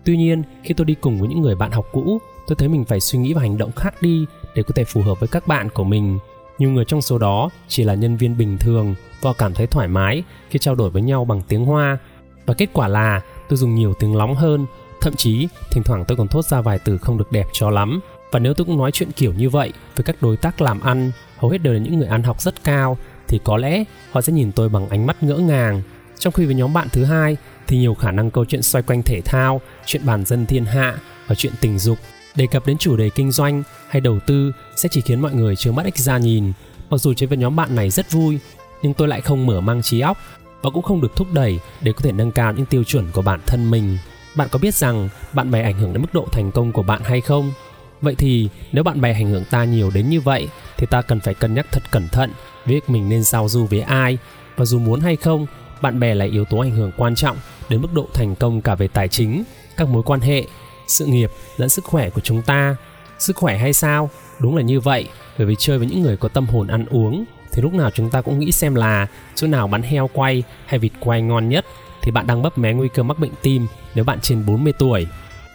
Tuy 0.04 0.16
nhiên, 0.16 0.42
khi 0.62 0.74
tôi 0.74 0.84
đi 0.84 0.94
cùng 1.00 1.18
với 1.18 1.28
những 1.28 1.40
người 1.40 1.54
bạn 1.54 1.70
học 1.70 1.86
cũ, 1.92 2.18
tôi 2.46 2.56
thấy 2.56 2.68
mình 2.68 2.84
phải 2.84 3.00
suy 3.00 3.18
nghĩ 3.18 3.32
và 3.34 3.40
hành 3.40 3.58
động 3.58 3.72
khác 3.72 4.02
đi 4.02 4.26
để 4.54 4.62
có 4.62 4.72
thể 4.74 4.84
phù 4.84 5.02
hợp 5.02 5.20
với 5.20 5.28
các 5.28 5.46
bạn 5.46 5.68
của 5.70 5.84
mình. 5.84 6.18
Nhiều 6.58 6.70
người 6.70 6.84
trong 6.84 7.02
số 7.02 7.18
đó 7.18 7.50
chỉ 7.68 7.84
là 7.84 7.94
nhân 7.94 8.16
viên 8.16 8.38
bình 8.38 8.58
thường 8.58 8.94
và 9.20 9.32
cảm 9.32 9.54
thấy 9.54 9.66
thoải 9.66 9.88
mái 9.88 10.22
khi 10.50 10.58
trao 10.58 10.74
đổi 10.74 10.90
với 10.90 11.02
nhau 11.02 11.24
bằng 11.24 11.42
tiếng 11.48 11.64
hoa. 11.64 11.98
Và 12.46 12.54
kết 12.54 12.68
quả 12.72 12.88
là 12.88 13.20
tôi 13.48 13.56
dùng 13.56 13.74
nhiều 13.74 13.94
tiếng 13.94 14.16
lóng 14.16 14.34
hơn 14.34 14.66
thậm 15.02 15.14
chí, 15.16 15.48
thỉnh 15.70 15.82
thoảng 15.82 16.04
tôi 16.08 16.16
còn 16.16 16.28
thốt 16.28 16.44
ra 16.44 16.60
vài 16.60 16.78
từ 16.78 16.98
không 16.98 17.18
được 17.18 17.32
đẹp 17.32 17.46
cho 17.52 17.70
lắm. 17.70 18.00
Và 18.32 18.38
nếu 18.38 18.54
tôi 18.54 18.64
cũng 18.64 18.78
nói 18.78 18.90
chuyện 18.92 19.12
kiểu 19.12 19.32
như 19.32 19.50
vậy, 19.50 19.72
với 19.96 20.04
các 20.04 20.16
đối 20.20 20.36
tác 20.36 20.60
làm 20.60 20.80
ăn, 20.80 21.10
hầu 21.38 21.50
hết 21.50 21.58
đều 21.58 21.72
là 21.72 21.78
những 21.78 21.98
người 21.98 22.08
ăn 22.08 22.22
học 22.22 22.40
rất 22.40 22.64
cao, 22.64 22.98
thì 23.28 23.40
có 23.44 23.56
lẽ 23.56 23.84
họ 24.10 24.20
sẽ 24.20 24.32
nhìn 24.32 24.52
tôi 24.52 24.68
bằng 24.68 24.88
ánh 24.88 25.06
mắt 25.06 25.22
ngỡ 25.22 25.36
ngàng. 25.36 25.82
Trong 26.18 26.32
khi 26.32 26.44
với 26.44 26.54
nhóm 26.54 26.72
bạn 26.72 26.88
thứ 26.92 27.04
hai, 27.04 27.36
thì 27.66 27.78
nhiều 27.78 27.94
khả 27.94 28.10
năng 28.10 28.30
câu 28.30 28.44
chuyện 28.44 28.62
xoay 28.62 28.82
quanh 28.82 29.02
thể 29.02 29.20
thao, 29.20 29.60
chuyện 29.86 30.06
bàn 30.06 30.24
dân 30.24 30.46
thiên 30.46 30.64
hạ 30.64 30.98
và 31.26 31.34
chuyện 31.34 31.52
tình 31.60 31.78
dục. 31.78 31.98
Đề 32.34 32.46
cập 32.46 32.66
đến 32.66 32.78
chủ 32.78 32.96
đề 32.96 33.10
kinh 33.10 33.32
doanh 33.32 33.62
hay 33.88 34.00
đầu 34.00 34.18
tư 34.26 34.52
sẽ 34.76 34.88
chỉ 34.92 35.00
khiến 35.00 35.20
mọi 35.20 35.34
người 35.34 35.56
chưa 35.56 35.72
mắt 35.72 35.84
ích 35.84 35.98
ra 35.98 36.18
nhìn. 36.18 36.52
Mặc 36.90 37.00
dù 37.00 37.14
chơi 37.14 37.26
với 37.26 37.38
nhóm 37.38 37.56
bạn 37.56 37.74
này 37.74 37.90
rất 37.90 38.12
vui, 38.12 38.38
nhưng 38.82 38.94
tôi 38.94 39.08
lại 39.08 39.20
không 39.20 39.46
mở 39.46 39.60
mang 39.60 39.82
trí 39.82 40.00
óc 40.00 40.18
và 40.62 40.70
cũng 40.70 40.82
không 40.82 41.00
được 41.00 41.16
thúc 41.16 41.32
đẩy 41.32 41.58
để 41.80 41.92
có 41.92 42.00
thể 42.02 42.12
nâng 42.12 42.32
cao 42.32 42.52
những 42.52 42.66
tiêu 42.66 42.84
chuẩn 42.84 43.06
của 43.12 43.22
bản 43.22 43.40
thân 43.46 43.70
mình 43.70 43.98
bạn 44.34 44.48
có 44.50 44.58
biết 44.58 44.74
rằng 44.74 45.08
bạn 45.32 45.50
bè 45.50 45.62
ảnh 45.62 45.78
hưởng 45.78 45.92
đến 45.92 46.02
mức 46.02 46.14
độ 46.14 46.26
thành 46.32 46.52
công 46.52 46.72
của 46.72 46.82
bạn 46.82 47.02
hay 47.04 47.20
không? 47.20 47.52
Vậy 48.00 48.14
thì 48.18 48.48
nếu 48.72 48.84
bạn 48.84 49.00
bè 49.00 49.12
ảnh 49.12 49.30
hưởng 49.30 49.44
ta 49.44 49.64
nhiều 49.64 49.90
đến 49.94 50.08
như 50.10 50.20
vậy, 50.20 50.48
thì 50.76 50.86
ta 50.86 51.02
cần 51.02 51.20
phải 51.20 51.34
cân 51.34 51.54
nhắc 51.54 51.66
thật 51.72 51.82
cẩn 51.90 52.08
thận 52.08 52.30
việc 52.66 52.90
mình 52.90 53.08
nên 53.08 53.22
giao 53.22 53.48
du 53.48 53.66
với 53.66 53.80
ai. 53.80 54.18
Và 54.56 54.64
dù 54.64 54.78
muốn 54.78 55.00
hay 55.00 55.16
không, 55.16 55.46
bạn 55.82 56.00
bè 56.00 56.14
là 56.14 56.24
yếu 56.24 56.44
tố 56.44 56.58
ảnh 56.58 56.70
hưởng 56.70 56.92
quan 56.96 57.14
trọng 57.14 57.36
đến 57.68 57.82
mức 57.82 57.92
độ 57.92 58.08
thành 58.14 58.34
công 58.34 58.60
cả 58.60 58.74
về 58.74 58.88
tài 58.88 59.08
chính, 59.08 59.44
các 59.76 59.88
mối 59.88 60.02
quan 60.02 60.20
hệ, 60.20 60.44
sự 60.86 61.06
nghiệp 61.06 61.30
lẫn 61.56 61.68
sức 61.68 61.84
khỏe 61.84 62.10
của 62.10 62.20
chúng 62.20 62.42
ta. 62.42 62.76
Sức 63.18 63.36
khỏe 63.36 63.58
hay 63.58 63.72
sao? 63.72 64.10
Đúng 64.38 64.56
là 64.56 64.62
như 64.62 64.80
vậy. 64.80 65.08
Bởi 65.38 65.46
vì 65.46 65.54
chơi 65.58 65.78
với 65.78 65.86
những 65.86 66.02
người 66.02 66.16
có 66.16 66.28
tâm 66.28 66.46
hồn 66.46 66.66
ăn 66.66 66.86
uống, 66.86 67.24
thì 67.52 67.62
lúc 67.62 67.74
nào 67.74 67.90
chúng 67.90 68.10
ta 68.10 68.20
cũng 68.20 68.38
nghĩ 68.38 68.52
xem 68.52 68.74
là 68.74 69.06
chỗ 69.34 69.46
nào 69.46 69.68
bán 69.68 69.82
heo 69.82 70.10
quay 70.12 70.42
hay 70.66 70.78
vịt 70.78 70.92
quay 71.00 71.22
ngon 71.22 71.48
nhất 71.48 71.66
thì 72.02 72.10
bạn 72.10 72.26
đang 72.26 72.42
bấp 72.42 72.58
mé 72.58 72.72
nguy 72.72 72.88
cơ 72.88 73.02
mắc 73.02 73.18
bệnh 73.18 73.32
tim 73.42 73.66
nếu 73.94 74.04
bạn 74.04 74.20
trên 74.20 74.46
40 74.46 74.72
tuổi. 74.78 75.06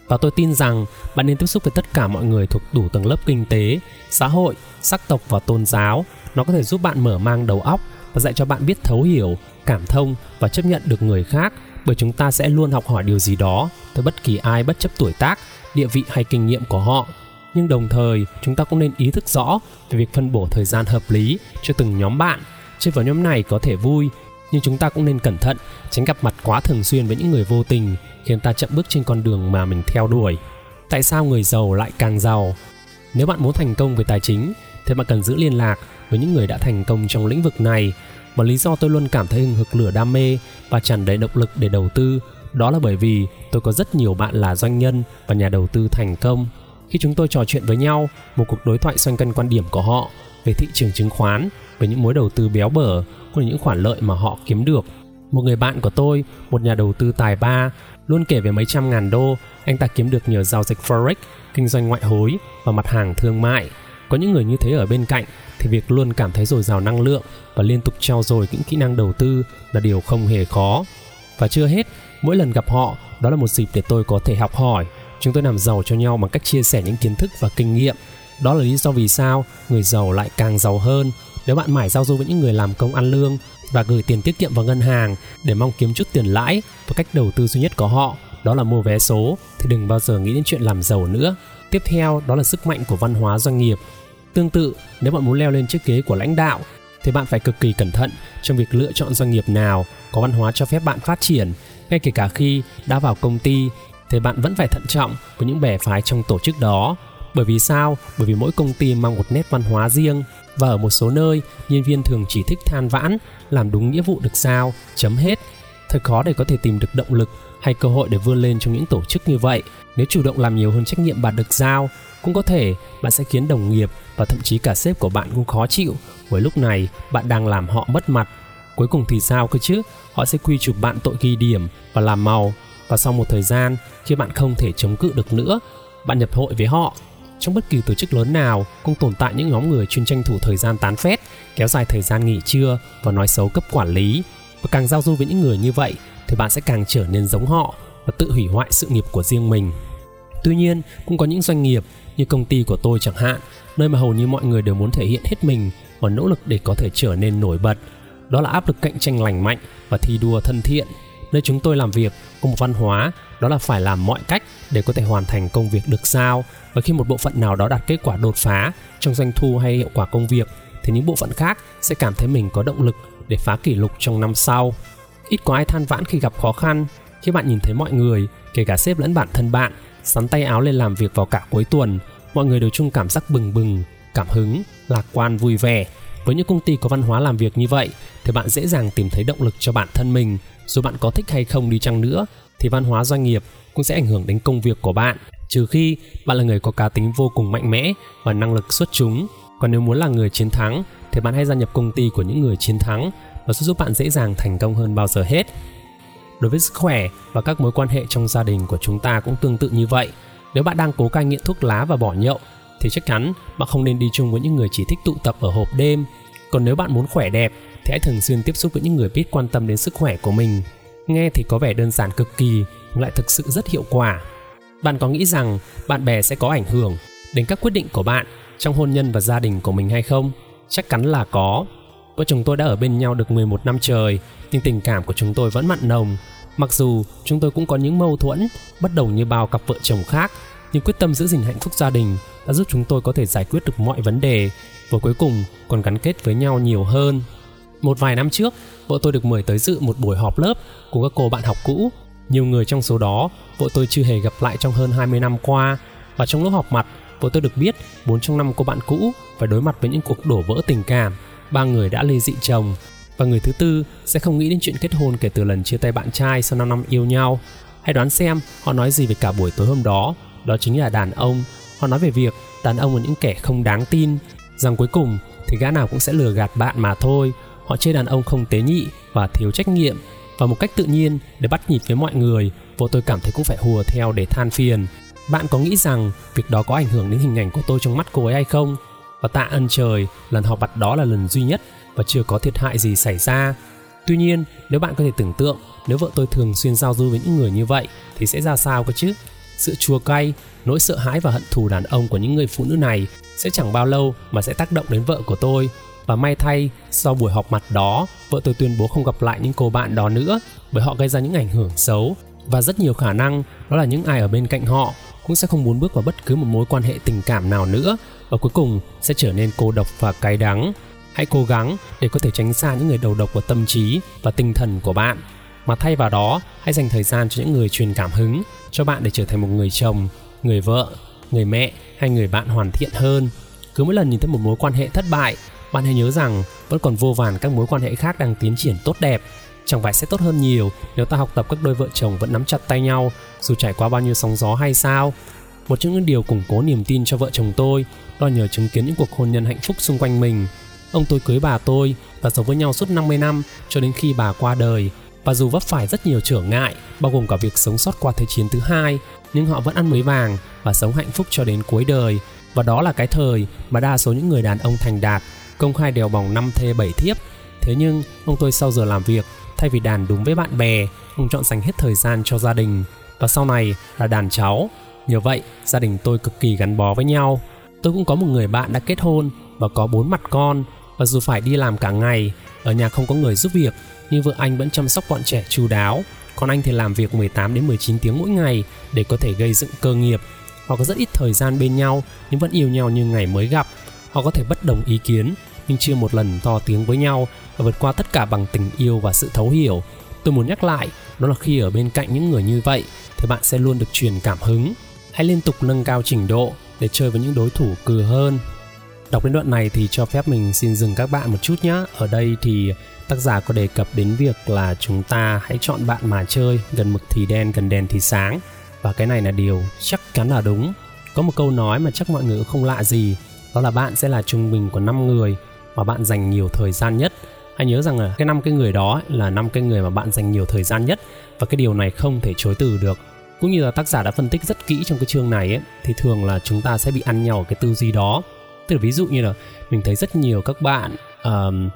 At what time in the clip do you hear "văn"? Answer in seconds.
92.95-93.13, 100.21-100.31, 109.49-109.61, 162.57-162.73, 186.89-187.01, 192.69-192.83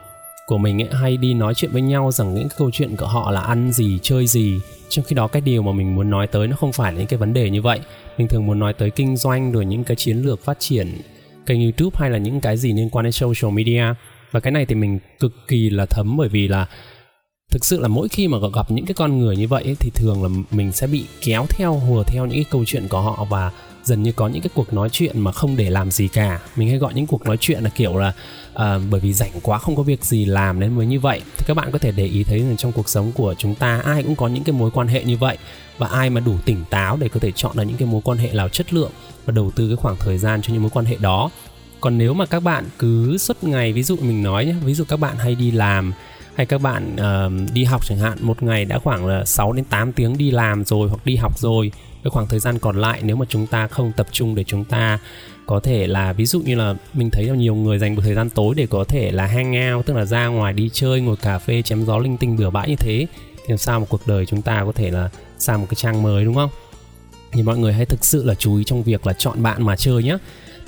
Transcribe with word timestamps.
của 0.52 0.58
mình 0.58 0.82
ấy, 0.82 0.90
hay 0.92 1.18
đi 1.18 1.34
nói 1.34 1.54
chuyện 1.54 1.72
với 1.72 1.82
nhau 1.82 2.12
rằng 2.12 2.34
những 2.34 2.50
cái 2.50 2.58
câu 2.58 2.72
chuyện 2.72 2.96
của 2.96 3.08
họ 3.08 3.32
là 3.32 3.42
ăn 3.42 3.72
gì 3.72 4.00
chơi 4.02 4.28
gì. 4.28 4.60
Trong 4.90 5.06
khi 5.06 5.16
đó 5.16 5.28
cái 5.28 5.42
điều 5.42 5.62
mà 5.62 5.72
mình 5.72 5.96
muốn 5.96 6.10
nói 6.10 6.28
tới 6.28 6.48
nó 6.48 6.56
không 6.56 6.72
phải 6.72 6.92
là 6.92 6.98
những 6.98 7.08
cái 7.08 7.18
vấn 7.18 7.34
đề 7.34 7.50
như 7.50 7.62
vậy. 7.62 7.80
Mình 8.18 8.28
thường 8.28 8.48
muốn 8.48 8.60
nói 8.60 8.74
tới 8.74 8.90
kinh 8.90 9.18
doanh 9.18 9.52
rồi 9.52 9.66
những 9.66 9.84
cái 9.84 9.96
chiến 9.96 10.18
lược 10.18 10.44
phát 10.44 10.60
triển 10.60 11.02
kênh 11.46 11.62
youtube 11.62 11.98
hay 12.00 12.10
là 12.10 12.18
những 12.18 12.42
cái 12.42 12.58
gì 12.58 12.74
liên 12.74 12.90
quan 12.90 13.04
đến 13.04 13.12
social 13.12 13.52
media. 13.52 13.84
Và 14.32 14.40
cái 14.40 14.52
này 14.52 14.66
thì 14.66 14.76
mình 14.76 15.00
cực 15.20 15.34
kỳ 15.48 15.70
là 15.70 15.86
thấm 15.86 16.18
bởi 16.18 16.30
vì 16.30 16.48
là 16.48 16.68
thực 17.52 17.66
sự 17.66 17.80
là 17.80 17.88
mỗi 17.88 18.08
khi 18.10 18.28
mà 18.28 18.38
gặp 18.54 18.72
những 18.72 18.86
cái 18.86 18.94
con 18.94 19.20
người 19.20 19.38
như 19.38 19.48
vậy 19.48 19.64
ấy, 19.64 19.76
thì 19.80 19.92
thường 19.96 20.24
là 20.24 20.30
mình 20.52 20.72
sẽ 20.72 20.88
bị 20.88 21.06
kéo 21.22 21.46
theo 21.50 21.74
hùa 21.74 22.04
theo 22.04 22.26
những 22.26 22.36
cái 22.36 22.46
câu 22.52 22.66
chuyện 22.66 22.88
của 22.88 23.02
họ 23.02 23.26
và 23.30 23.52
dần 23.84 24.04
như 24.04 24.12
có 24.12 24.28
những 24.28 24.42
cái 24.42 24.50
cuộc 24.54 24.74
nói 24.74 24.90
chuyện 24.92 25.20
mà 25.20 25.32
không 25.32 25.58
để 25.58 25.70
làm 25.70 25.92
gì 25.92 26.08
cả. 26.08 26.40
Mình 26.56 26.70
hay 26.70 26.78
gọi 26.78 26.94
những 26.94 27.08
cuộc 27.08 27.26
nói 27.26 27.38
chuyện 27.40 27.64
là 27.64 27.70
kiểu 27.70 27.98
là 27.98 28.14
uh, 28.54 28.82
bởi 28.90 29.00
vì 29.00 29.14
rảnh 29.14 29.32
quá 29.42 29.58
không 29.58 29.76
có 29.76 29.84
việc 29.84 30.06
gì 30.06 30.26
làm 30.26 30.60
nên 30.60 30.76
mới 30.76 30.86
như 30.86 31.00
vậy. 31.00 31.22
Thì 31.38 31.46
các 31.48 31.54
bạn 31.54 31.72
có 31.72 31.80
thể 31.80 31.92
để 31.92 32.06
ý 32.06 32.24
thấy 32.24 32.40
rằng 32.40 32.58
trong 32.58 32.72
cuộc 32.72 32.90
sống 32.90 33.12
của 33.12 33.36
chúng 33.38 33.56
ta 33.56 33.82
ai 33.86 34.04
cũng 34.04 34.16
có 34.16 34.28
những 34.28 34.44
cái 34.44 34.54
mối 34.54 34.72
quan 34.72 34.88
hệ 34.88 35.04
như 35.04 35.18
vậy. 35.18 35.38
Và 35.78 35.88
ai 35.88 36.10
mà 36.10 36.22
đủ 36.22 36.36
tỉnh 36.46 36.64
táo 36.70 36.98
để 36.98 37.10
có 37.10 37.20
thể 37.20 37.32
chọn 37.32 37.58
được 37.58 37.64
những 37.64 37.78
cái 37.78 37.88
mối 37.88 38.02
quan 38.04 38.18
hệ 38.18 38.32
nào 38.32 38.50
chất 38.50 38.74
lượng 38.74 38.92
và 39.26 39.32
đầu 39.32 39.52
tư 39.56 39.68
cái 39.68 39.76
khoảng 39.76 39.96
thời 40.00 40.18
gian 40.18 40.42
cho 40.42 40.54
những 40.54 40.62
mối 40.62 40.72
quan 40.74 40.86
hệ 40.86 40.98
đó. 41.00 41.30
Còn 41.82 41.98
nếu 41.98 42.14
mà 42.14 42.26
các 42.26 42.40
bạn 42.40 42.66
cứ 42.80 43.18
suốt 43.18 43.44
ngày 43.44 43.74
ví 43.74 43.84
dụ 43.84 43.96
mình 44.02 44.24
nói 44.24 44.46
nhé 44.46 44.56
ví 44.66 44.74
dụ 44.74 44.84
các 44.88 44.98
bạn 44.98 45.18
hay 45.18 45.36
đi 45.36 45.52
làm 45.52 45.94
hay 46.36 46.46
các 46.46 46.62
bạn 46.62 46.96
uh, 46.96 47.54
đi 47.54 47.64
học 47.64 47.86
chẳng 47.86 47.98
hạn 47.98 48.18
một 48.22 48.44
ngày 48.44 48.66
đã 48.66 48.80
khoảng 48.80 49.06
là 49.06 49.26
6 49.26 49.52
đến 49.54 49.66
8 49.66 49.94
tiếng 49.94 50.18
đi 50.18 50.32
làm 50.32 50.66
rồi 50.66 50.90
hoặc 50.90 51.06
đi 51.06 51.16
học 51.16 51.40
rồi 51.40 51.72
cái 52.04 52.12
khoảng 52.12 52.28
thời 52.28 52.40
gian 52.40 52.60
còn 52.60 52.82
lại 52.82 53.02
nếu 53.04 53.16
mà 53.16 53.26
chúng 53.30 53.48
ta 53.48 53.68
không 53.68 53.92
tập 53.98 54.08
trung 54.12 54.36
để 54.36 54.44
chúng 54.44 54.66
ta 54.66 55.00
có 55.46 55.60
thể 55.60 55.88
là 55.88 56.14
ví 56.14 56.26
dụ 56.26 56.42
như 56.42 56.56
là 56.56 56.76
mình 56.94 57.10
thấy 57.10 57.26
là 57.26 57.36
nhiều 57.36 57.56
người 57.56 57.80
dành 57.80 57.96
một 57.96 58.02
thời 58.06 58.16
gian 58.16 58.30
tối 58.30 58.56
để 58.58 58.68
có 58.70 58.84
thể 58.84 59.12
là 59.12 59.26
hang 59.26 59.76
out 59.76 59.86
tức 59.86 59.94
là 59.94 60.06
ra 60.06 60.28
ngoài 60.28 60.54
đi 60.54 60.70
chơi 60.74 61.02
ngồi 61.02 61.16
cà 61.16 61.40
phê 61.40 61.62
chém 61.62 61.86
gió 61.86 61.98
linh 61.98 62.18
tinh 62.18 62.38
bừa 62.38 62.50
bãi 62.50 62.70
như 62.70 62.76
thế 62.76 63.08
thì 63.38 63.46
làm 63.48 63.58
sao 63.58 63.80
một 63.80 63.86
cuộc 63.90 64.08
đời 64.08 64.26
chúng 64.26 64.42
ta 64.42 64.64
có 64.66 64.72
thể 64.72 64.92
là 64.92 65.10
sang 65.38 65.62
một 65.62 65.68
cái 65.70 65.76
trang 65.76 66.04
mới 66.04 66.26
đúng 66.26 66.36
không? 66.36 66.50
Thì 67.32 67.44
mọi 67.44 67.58
người 67.58 67.74
hãy 67.74 67.86
thực 67.86 68.06
sự 68.06 68.24
là 68.24 68.36
chú 68.36 68.58
ý 68.58 68.64
trong 68.64 68.84
việc 68.84 69.08
là 69.08 69.14
chọn 69.14 69.44
bạn 69.44 69.66
mà 69.66 69.76
chơi 69.76 70.04
nhé 70.04 70.18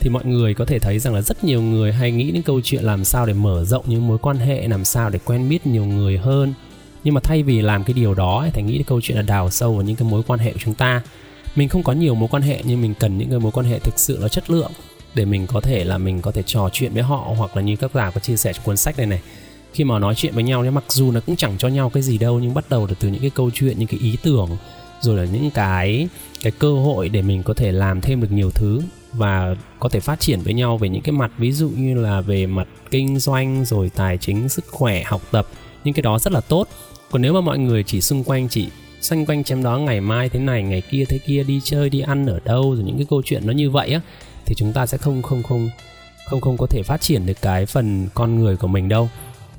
thì 0.04 0.10
mọi 0.10 0.26
người 0.26 0.54
có 0.54 0.66
thể 0.66 0.80
thấy 0.80 1.00
rằng 1.00 1.14
là 1.14 1.22
rất 1.22 1.44
nhiều 1.44 1.62
người 1.62 1.94
hay 1.94 2.12
nghĩ 2.12 2.32
đến 2.32 2.42
câu 2.42 2.62
chuyện 2.64 2.84
làm 2.84 3.04
sao 3.04 3.26
để 3.26 3.34
mở 3.34 3.66
rộng 3.66 3.86
những 3.88 4.08
mối 4.08 4.18
quan 4.18 4.38
hệ, 4.38 4.68
làm 4.68 4.86
sao 4.86 5.10
để 5.10 5.20
quen 5.26 5.50
biết 5.50 5.68
nhiều 5.68 5.86
người 5.86 6.18
hơn. 6.18 6.54
Nhưng 7.04 7.14
mà 7.14 7.22
thay 7.22 7.44
vì 7.44 7.62
làm 7.62 7.84
cái 7.84 7.94
điều 7.94 8.14
đó 8.14 8.48
thì 8.54 8.62
nghĩ 8.62 8.74
đến 8.74 8.84
câu 8.84 9.02
chuyện 9.02 9.18
là 9.18 9.24
đào 9.24 9.50
sâu 9.50 9.74
vào 9.74 9.82
những 9.82 9.96
cái 9.96 10.10
mối 10.10 10.24
quan 10.28 10.40
hệ 10.40 10.54
của 10.54 10.60
chúng 10.60 10.74
ta. 10.74 11.02
Mình 11.56 11.70
không 11.70 11.84
có 11.84 11.94
nhiều 11.94 12.16
mối 12.16 12.30
quan 12.32 12.44
hệ, 12.44 12.62
nhưng 12.64 12.82
mình 12.82 12.94
cần 13.00 13.18
những 13.18 13.30
cái 13.30 13.40
mối 13.40 13.52
quan 13.52 13.66
hệ 13.66 13.80
thực 13.80 14.00
sự 14.00 14.20
là 14.20 14.28
chất 14.28 14.50
lượng 14.50 14.72
để 15.16 15.26
mình 15.26 15.48
có 15.48 15.62
thể 15.62 15.84
là 15.84 15.98
mình 15.98 16.22
có 16.22 16.32
thể 16.32 16.44
trò 16.46 16.70
chuyện 16.74 16.94
với 16.94 17.04
họ 17.04 17.34
hoặc 17.38 17.56
là 17.56 17.62
như 17.62 17.76
các 17.76 17.92
giả 17.94 18.12
có 18.12 18.20
chia 18.20 18.38
sẻ 18.38 18.54
trong 18.54 18.66
cuốn 18.66 18.78
sách 18.78 18.98
này 18.98 19.08
này. 19.08 19.22
Khi 19.74 19.84
mà 19.84 20.00
nói 20.00 20.16
chuyện 20.16 20.34
với 20.34 20.44
nhau 20.44 20.64
nhưng 20.64 20.74
mặc 20.74 20.84
dù 20.90 21.12
nó 21.12 21.20
cũng 21.26 21.36
chẳng 21.36 21.58
cho 21.58 21.68
nhau 21.68 21.90
cái 21.90 22.04
gì 22.04 22.18
đâu, 22.18 22.40
nhưng 22.40 22.54
bắt 22.54 22.70
đầu 22.70 22.88
được 22.88 22.96
từ 23.00 23.08
những 23.08 23.22
cái 23.22 23.30
câu 23.30 23.50
chuyện, 23.54 23.80
những 23.80 23.88
cái 23.88 24.00
ý 24.00 24.18
tưởng, 24.24 24.50
rồi 25.02 25.18
là 25.18 25.26
những 25.26 25.52
cái 25.52 26.08
cái 26.44 26.52
cơ 26.60 26.74
hội 26.74 27.10
để 27.10 27.22
mình 27.22 27.44
có 27.44 27.54
thể 27.54 27.72
làm 27.72 28.02
thêm 28.02 28.22
được 28.22 28.32
nhiều 28.32 28.50
thứ 28.56 28.82
và 29.14 29.56
có 29.80 29.90
thể 29.90 30.00
phát 30.00 30.20
triển 30.20 30.40
với 30.40 30.54
nhau 30.54 30.78
về 30.78 30.90
những 30.90 31.02
cái 31.02 31.12
mặt, 31.12 31.32
ví 31.38 31.52
dụ 31.52 31.70
như 31.70 31.96
là 31.96 32.22
về 32.22 32.46
mặt 32.46 32.68
kinh 32.92 33.20
doanh, 33.20 33.66
rồi 33.66 33.92
tài 33.96 34.18
chính, 34.18 34.50
sức 34.50 34.66
khỏe, 34.68 35.04
học 35.04 35.22
tập, 35.32 35.48
những 35.84 35.94
cái 35.94 36.02
đó 36.02 36.20
rất 36.20 36.34
là 36.34 36.42
tốt. 36.42 36.68
Còn 37.12 37.22
nếu 37.22 37.34
mà 37.34 37.42
mọi 37.42 37.60
người 37.60 37.84
chỉ 37.84 38.02
xung 38.02 38.24
quanh, 38.24 38.50
chỉ 38.50 38.70
xanh 39.02 39.26
quanh 39.26 39.44
chém 39.44 39.64
đó 39.64 39.78
ngày 39.78 40.02
mai 40.02 40.30
thế 40.30 40.40
này, 40.40 40.64
ngày 40.64 40.82
kia 40.82 41.06
thế 41.10 41.18
kia, 41.18 41.44
đi 41.44 41.62
chơi, 41.64 41.90
đi 41.90 42.02
ăn 42.02 42.26
ở 42.26 42.40
đâu, 42.46 42.76
rồi 42.76 42.84
những 42.84 42.98
cái 42.98 43.08
câu 43.10 43.22
chuyện 43.26 43.48
nó 43.48 43.54
như 43.54 43.70
vậy 43.70 43.94
á, 43.94 44.02
thì 44.46 44.56
chúng 44.56 44.74
ta 44.74 44.86
sẽ 44.86 44.98
không 44.98 45.22
không 45.22 45.44
không 45.44 45.70
không 46.30 46.42
không 46.42 46.58
có 46.58 46.68
thể 46.70 46.84
phát 46.84 47.02
triển 47.02 47.26
được 47.26 47.42
cái 47.42 47.66
phần 47.66 48.08
con 48.14 48.40
người 48.40 48.58
của 48.58 48.68
mình 48.68 48.90
đâu 48.90 49.10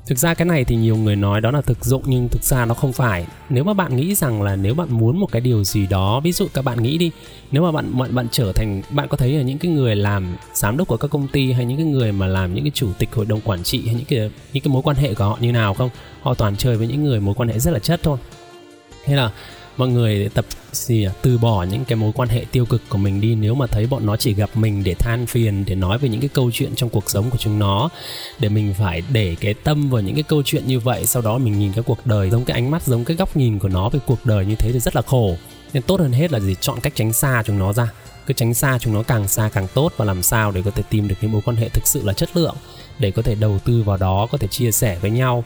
thực 0.05 0.17
ra 0.17 0.33
cái 0.33 0.45
này 0.45 0.63
thì 0.63 0.75
nhiều 0.75 0.95
người 0.95 1.15
nói 1.15 1.41
đó 1.41 1.51
là 1.51 1.61
thực 1.61 1.85
dụng, 1.85 2.03
nhưng 2.05 2.29
thực 2.29 2.43
ra 2.43 2.65
nó 2.65 2.73
không 2.73 2.93
phải. 2.93 3.25
Nếu 3.49 3.63
mà 3.63 3.73
bạn 3.73 3.95
nghĩ 3.95 4.15
rằng 4.15 4.41
là 4.41 4.55
nếu 4.55 4.73
bạn 4.73 4.87
muốn 4.91 5.19
một 5.19 5.31
cái 5.31 5.41
điều 5.41 5.63
gì 5.63 5.87
đó, 5.87 6.19
ví 6.19 6.31
dụ 6.31 6.47
các 6.53 6.65
bạn 6.65 6.83
nghĩ 6.83 6.97
đi, 6.97 7.11
nếu 7.51 7.63
mà 7.63 7.71
bạn 7.71 7.97
bạn 7.97 8.15
bạn 8.15 8.27
trở 8.31 8.51
thành, 8.51 8.81
bạn 8.89 9.07
có 9.07 9.17
thấy 9.17 9.31
là 9.31 9.41
những 9.41 9.57
cái 9.57 9.71
người 9.71 9.95
làm 9.95 10.35
giám 10.53 10.77
đốc 10.77 10.87
của 10.87 10.97
các 10.97 11.07
công 11.07 11.27
ty 11.27 11.51
hay 11.51 11.65
những 11.65 11.77
cái 11.77 11.85
người 11.85 12.11
mà 12.11 12.27
làm 12.27 12.53
những 12.53 12.63
cái 12.63 12.71
chủ 12.73 12.89
tịch 12.97 13.09
hội 13.13 13.25
đồng 13.25 13.41
quản 13.41 13.63
trị 13.63 13.85
hay 13.85 13.95
những 13.95 14.05
cái 14.05 14.19
những 14.53 14.63
cái 14.63 14.73
mối 14.73 14.81
quan 14.81 14.97
hệ 14.97 15.13
của 15.13 15.23
họ 15.23 15.37
như 15.41 15.51
nào 15.51 15.73
không? 15.73 15.89
Họ 16.21 16.33
toàn 16.33 16.55
chơi 16.57 16.77
với 16.77 16.87
những 16.87 17.03
người 17.03 17.19
mối 17.19 17.35
quan 17.37 17.49
hệ 17.49 17.59
rất 17.59 17.71
là 17.71 17.79
chất 17.79 17.99
thôi. 18.03 18.17
Hay 19.05 19.15
là 19.15 19.31
mọi 19.77 19.87
người 19.87 20.29
tập 20.33 20.45
gì 20.71 21.03
à, 21.03 21.11
từ 21.21 21.37
bỏ 21.37 21.63
những 21.63 21.85
cái 21.85 21.95
mối 21.95 22.11
quan 22.15 22.29
hệ 22.29 22.45
tiêu 22.51 22.65
cực 22.65 22.81
của 22.89 22.97
mình 22.97 23.21
đi 23.21 23.35
nếu 23.35 23.55
mà 23.55 23.67
thấy 23.67 23.87
bọn 23.87 24.05
nó 24.05 24.17
chỉ 24.17 24.33
gặp 24.33 24.49
mình 24.53 24.83
để 24.83 24.93
than 24.93 25.25
phiền 25.25 25.63
để 25.67 25.75
nói 25.75 25.97
về 25.97 26.09
những 26.09 26.21
cái 26.21 26.29
câu 26.33 26.51
chuyện 26.53 26.75
trong 26.75 26.89
cuộc 26.89 27.09
sống 27.09 27.29
của 27.29 27.37
chúng 27.37 27.59
nó 27.59 27.89
để 28.39 28.49
mình 28.49 28.73
phải 28.77 29.03
để 29.11 29.35
cái 29.39 29.53
tâm 29.53 29.89
vào 29.89 30.01
những 30.01 30.15
cái 30.15 30.23
câu 30.23 30.43
chuyện 30.45 30.67
như 30.67 30.79
vậy 30.79 31.05
sau 31.05 31.21
đó 31.21 31.37
mình 31.37 31.59
nhìn 31.59 31.73
cái 31.73 31.83
cuộc 31.83 32.05
đời 32.05 32.29
giống 32.29 32.45
cái 32.45 32.53
ánh 32.53 32.71
mắt 32.71 32.83
giống 32.83 33.05
cái 33.05 33.17
góc 33.17 33.37
nhìn 33.37 33.59
của 33.59 33.69
nó 33.69 33.89
về 33.89 33.99
cuộc 34.05 34.25
đời 34.25 34.45
như 34.45 34.55
thế 34.55 34.71
thì 34.73 34.79
rất 34.79 34.95
là 34.95 35.01
khổ. 35.01 35.35
Nên 35.73 35.83
tốt 35.83 35.99
hơn 35.99 36.11
hết 36.11 36.31
là 36.31 36.39
gì? 36.39 36.55
Chọn 36.61 36.79
cách 36.79 36.93
tránh 36.95 37.13
xa 37.13 37.43
chúng 37.45 37.59
nó 37.59 37.73
ra. 37.73 37.91
Cứ 38.25 38.33
tránh 38.33 38.53
xa 38.53 38.77
chúng 38.79 38.93
nó 38.93 39.03
càng 39.03 39.27
xa 39.27 39.49
càng 39.53 39.67
tốt 39.73 39.91
và 39.97 40.05
làm 40.05 40.23
sao 40.23 40.51
để 40.51 40.61
có 40.65 40.71
thể 40.71 40.83
tìm 40.89 41.07
được 41.07 41.15
những 41.21 41.31
mối 41.31 41.41
quan 41.45 41.57
hệ 41.57 41.69
thực 41.69 41.87
sự 41.87 42.01
là 42.03 42.13
chất 42.13 42.37
lượng 42.37 42.55
để 42.99 43.11
có 43.11 43.21
thể 43.21 43.35
đầu 43.35 43.59
tư 43.65 43.83
vào 43.83 43.97
đó 43.97 44.27
có 44.31 44.37
thể 44.37 44.47
chia 44.47 44.71
sẻ 44.71 44.97
với 45.01 45.11
nhau. 45.11 45.43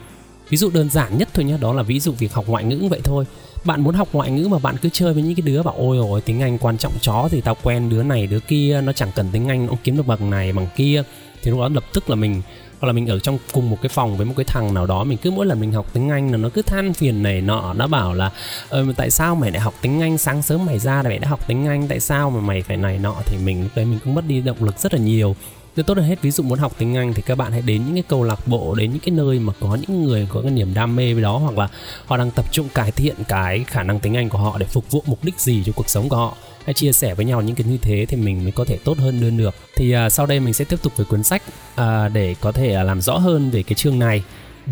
Ví 0.49 0.57
dụ 0.57 0.69
đơn 0.69 0.89
giản 0.89 1.17
nhất 1.17 1.29
thôi 1.33 1.45
nhé 1.45 1.57
đó 1.61 1.73
là 1.73 1.83
ví 1.83 1.99
dụ 1.99 2.11
việc 2.11 2.33
học 2.33 2.45
ngoại 2.47 2.63
ngữ 2.63 2.87
vậy 2.89 2.99
thôi 3.03 3.25
bạn 3.63 3.81
muốn 3.81 3.95
học 3.95 4.07
ngoại 4.13 4.31
ngữ 4.31 4.47
mà 4.47 4.59
bạn 4.59 4.77
cứ 4.77 4.89
chơi 4.89 5.13
với 5.13 5.23
những 5.23 5.35
cái 5.35 5.41
đứa 5.41 5.63
bảo, 5.63 5.75
ôi 5.77 5.97
ôi, 5.97 6.21
tiếng 6.21 6.41
anh 6.41 6.57
quan 6.57 6.77
trọng 6.77 6.93
chó 7.01 7.27
thì 7.31 7.41
tao 7.41 7.57
quen 7.63 7.89
đứa 7.89 8.03
này, 8.03 8.27
đứa 8.27 8.39
kia, 8.39 8.81
nó 8.83 8.93
chẳng 8.93 9.11
cần 9.15 9.29
tiếng 9.31 9.47
anh 9.47 9.65
nó 9.65 9.73
kiếm 9.83 9.97
được 9.97 10.07
bằng 10.07 10.29
này, 10.29 10.51
bằng 10.51 10.67
kia. 10.75 11.03
Thì 11.43 11.51
lúc 11.51 11.59
đó 11.59 11.69
lập 11.69 11.83
tức 11.93 12.09
là 12.09 12.15
mình, 12.15 12.41
hoặc 12.79 12.87
là 12.87 12.93
mình 12.93 13.07
ở 13.07 13.19
trong 13.19 13.37
cùng 13.53 13.69
một 13.69 13.77
cái 13.81 13.89
phòng 13.89 14.17
với 14.17 14.25
một 14.25 14.33
cái 14.37 14.43
thằng 14.43 14.73
nào 14.73 14.85
đó, 14.85 15.03
mình 15.03 15.17
cứ 15.17 15.31
mỗi 15.31 15.45
lần 15.45 15.59
mình 15.59 15.71
học 15.71 15.85
tiếng 15.93 16.09
anh 16.09 16.31
là 16.31 16.37
nó 16.37 16.49
cứ 16.49 16.61
than 16.61 16.93
phiền 16.93 17.23
này 17.23 17.41
nọ, 17.41 17.73
nó 17.73 17.87
bảo 17.87 18.13
là 18.13 18.31
ờ 18.69 18.85
tại 18.97 19.11
sao 19.11 19.35
mày 19.35 19.51
lại 19.51 19.59
học 19.59 19.73
tiếng 19.81 20.01
anh? 20.01 20.17
Sáng 20.17 20.41
sớm 20.41 20.65
mày 20.65 20.79
ra 20.79 21.03
là 21.03 21.09
mày 21.09 21.19
đã 21.19 21.27
học 21.27 21.47
tiếng 21.47 21.67
anh, 21.67 21.87
tại 21.87 21.99
sao 21.99 22.29
mà 22.29 22.39
mày 22.39 22.61
phải 22.61 22.77
này 22.77 22.97
nọ? 22.97 23.15
Thì 23.25 23.37
mình, 23.37 23.63
lúc 23.63 23.71
đấy 23.75 23.85
mình 23.85 23.99
cũng 24.03 24.15
mất 24.15 24.25
đi 24.27 24.41
động 24.41 24.63
lực 24.63 24.79
rất 24.79 24.93
là 24.93 24.99
nhiều 24.99 25.35
nên 25.79 25.85
tốt 25.85 25.97
hơn 25.97 26.07
hết 26.07 26.21
ví 26.21 26.31
dụ 26.31 26.43
muốn 26.43 26.59
học 26.59 26.73
tiếng 26.77 26.97
Anh 26.97 27.13
thì 27.13 27.21
các 27.21 27.37
bạn 27.37 27.51
hãy 27.51 27.61
đến 27.61 27.85
những 27.85 27.93
cái 27.93 28.03
câu 28.07 28.23
lạc 28.23 28.47
bộ 28.47 28.75
đến 28.75 28.91
những 28.91 28.99
cái 28.99 29.15
nơi 29.15 29.39
mà 29.39 29.53
có 29.59 29.75
những 29.75 30.03
người 30.03 30.27
có 30.29 30.41
cái 30.41 30.51
niềm 30.51 30.73
đam 30.73 30.95
mê 30.95 31.13
với 31.13 31.23
đó 31.23 31.37
hoặc 31.37 31.57
là 31.57 31.67
họ 32.05 32.17
đang 32.17 32.31
tập 32.31 32.45
trung 32.51 32.69
cải 32.73 32.91
thiện 32.91 33.15
cái 33.27 33.63
khả 33.67 33.83
năng 33.83 33.99
tiếng 33.99 34.17
Anh 34.17 34.29
của 34.29 34.37
họ 34.37 34.57
để 34.57 34.65
phục 34.65 34.91
vụ 34.91 35.03
mục 35.05 35.23
đích 35.23 35.39
gì 35.39 35.63
cho 35.65 35.71
cuộc 35.75 35.89
sống 35.89 36.09
của 36.09 36.15
họ. 36.15 36.37
Hãy 36.65 36.73
chia 36.73 36.91
sẻ 36.91 37.15
với 37.15 37.25
nhau 37.25 37.41
những 37.41 37.55
cái 37.55 37.67
như 37.67 37.77
thế 37.77 38.05
thì 38.05 38.17
mình 38.17 38.43
mới 38.43 38.51
có 38.51 38.65
thể 38.65 38.77
tốt 38.83 38.97
hơn 38.97 39.21
đơn 39.21 39.37
được. 39.37 39.55
Thì 39.75 39.95
uh, 39.95 40.11
sau 40.11 40.25
đây 40.25 40.39
mình 40.39 40.53
sẽ 40.53 40.65
tiếp 40.65 40.81
tục 40.83 40.93
với 40.97 41.05
cuốn 41.05 41.23
sách 41.23 41.41
uh, 41.81 41.85
để 42.13 42.35
có 42.41 42.51
thể 42.51 42.81
uh, 42.81 42.85
làm 42.85 43.01
rõ 43.01 43.17
hơn 43.17 43.49
về 43.49 43.63
cái 43.63 43.75
chương 43.75 43.99
này. 43.99 44.23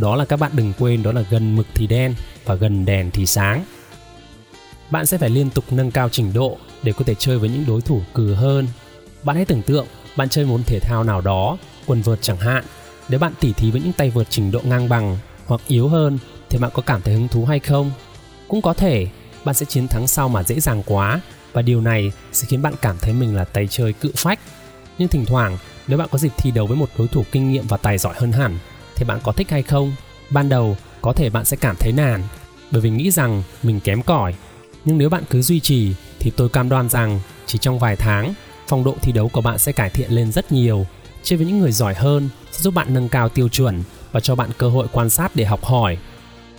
Đó 0.02 0.16
là 0.16 0.26
các 0.26 0.40
bạn 0.40 0.52
đừng 0.56 0.74
quên 0.80 1.04
đó 1.04 1.12
là 1.12 1.22
gần 1.30 1.56
mực 1.56 1.68
thì 1.74 1.88
đen 1.88 2.16
và 2.46 2.56
gần 2.56 2.86
đèn 2.86 3.12
thì 3.12 3.26
sáng. 3.26 3.66
Bạn 4.90 5.06
sẽ 5.06 5.18
phải 5.18 5.30
liên 5.30 5.50
tục 5.50 5.64
nâng 5.72 5.92
cao 5.92 6.10
trình 6.10 6.34
độ 6.34 6.58
để 6.84 6.94
có 6.94 7.06
thể 7.06 7.16
chơi 7.16 7.40
với 7.40 7.50
những 7.50 7.66
đối 7.68 7.82
thủ 7.82 8.02
cừ 8.14 8.34
hơn. 8.34 8.68
Bạn 9.24 9.36
hãy 9.36 9.46
tưởng 9.46 9.62
tượng 9.62 9.86
bạn 10.18 10.30
chơi 10.30 10.46
môn 10.46 10.64
thể 10.64 10.80
thao 10.80 11.04
nào 11.04 11.22
đó, 11.22 11.58
quần 11.86 12.02
vợt 12.02 12.20
chẳng 12.22 12.38
hạn, 12.38 12.64
nếu 13.10 13.20
bạn 13.20 13.34
tỉ 13.40 13.54
thí 13.54 13.72
với 13.72 13.82
những 13.82 13.94
tay 13.94 14.10
vợt 14.10 14.28
trình 14.30 14.52
độ 14.52 14.60
ngang 14.64 14.90
bằng 14.90 15.18
hoặc 15.46 15.62
yếu 15.68 15.88
hơn 15.88 16.20
thì 16.50 16.58
bạn 16.58 16.72
có 16.74 16.82
cảm 16.82 17.02
thấy 17.02 17.14
hứng 17.14 17.28
thú 17.28 17.46
hay 17.46 17.60
không? 17.60 17.92
Cũng 18.48 18.62
có 18.62 18.74
thể 18.74 19.08
bạn 19.46 19.56
sẽ 19.56 19.66
chiến 19.66 19.88
thắng 19.88 20.08
sau 20.08 20.30
mà 20.30 20.44
dễ 20.44 20.60
dàng 20.60 20.84
quá 20.86 21.22
và 21.54 21.62
điều 21.62 21.82
này 21.82 22.12
sẽ 22.32 22.48
khiến 22.50 22.62
bạn 22.62 22.74
cảm 22.82 22.98
thấy 23.02 23.14
mình 23.14 23.36
là 23.36 23.44
tay 23.44 23.68
chơi 23.68 23.94
cự 23.94 24.12
phách. 24.16 24.40
Nhưng 24.98 25.08
thỉnh 25.08 25.26
thoảng 25.26 25.58
nếu 25.88 25.98
bạn 25.98 26.08
có 26.12 26.18
dịp 26.18 26.32
thi 26.38 26.52
đấu 26.52 26.68
với 26.68 26.78
một 26.78 26.90
đối 26.98 27.08
thủ 27.08 27.24
kinh 27.32 27.52
nghiệm 27.52 27.68
và 27.68 27.78
tài 27.78 27.98
giỏi 27.98 28.14
hơn 28.18 28.32
hẳn 28.32 28.58
thì 28.96 29.06
bạn 29.06 29.20
có 29.24 29.32
thích 29.32 29.50
hay 29.50 29.64
không? 29.64 29.96
Ban 30.30 30.50
đầu 30.50 30.78
có 31.02 31.14
thể 31.14 31.30
bạn 31.30 31.46
sẽ 31.46 31.58
cảm 31.58 31.76
thấy 31.80 31.92
nản 31.92 32.22
bởi 32.72 32.82
vì 32.82 32.90
nghĩ 32.90 33.12
rằng 33.12 33.44
mình 33.64 33.80
kém 33.80 34.02
cỏi. 34.02 34.34
Nhưng 34.86 34.98
nếu 34.98 35.10
bạn 35.10 35.24
cứ 35.30 35.42
duy 35.42 35.60
trì 35.60 35.94
thì 36.20 36.32
tôi 36.38 36.50
cam 36.50 36.70
đoan 36.70 36.90
rằng 36.90 37.20
chỉ 37.46 37.60
trong 37.60 37.80
vài 37.80 37.96
tháng 37.96 38.34
phong 38.68 38.84
độ 38.84 38.96
thi 39.02 39.12
đấu 39.12 39.30
của 39.30 39.42
bạn 39.42 39.58
sẽ 39.58 39.72
cải 39.72 39.90
thiện 39.90 40.12
lên 40.12 40.32
rất 40.32 40.52
nhiều. 40.52 40.86
Chơi 41.24 41.38
với 41.38 41.48
những 41.48 41.60
người 41.60 41.72
giỏi 41.72 41.94
hơn 41.94 42.30
sẽ 42.52 42.62
giúp 42.62 42.74
bạn 42.74 42.94
nâng 42.94 43.10
cao 43.10 43.30
tiêu 43.30 43.50
chuẩn 43.50 43.84
và 44.12 44.20
cho 44.20 44.36
bạn 44.36 44.50
cơ 44.58 44.70
hội 44.70 44.88
quan 44.92 45.10
sát 45.10 45.36
để 45.36 45.46
học 45.46 45.66
hỏi. 45.66 45.98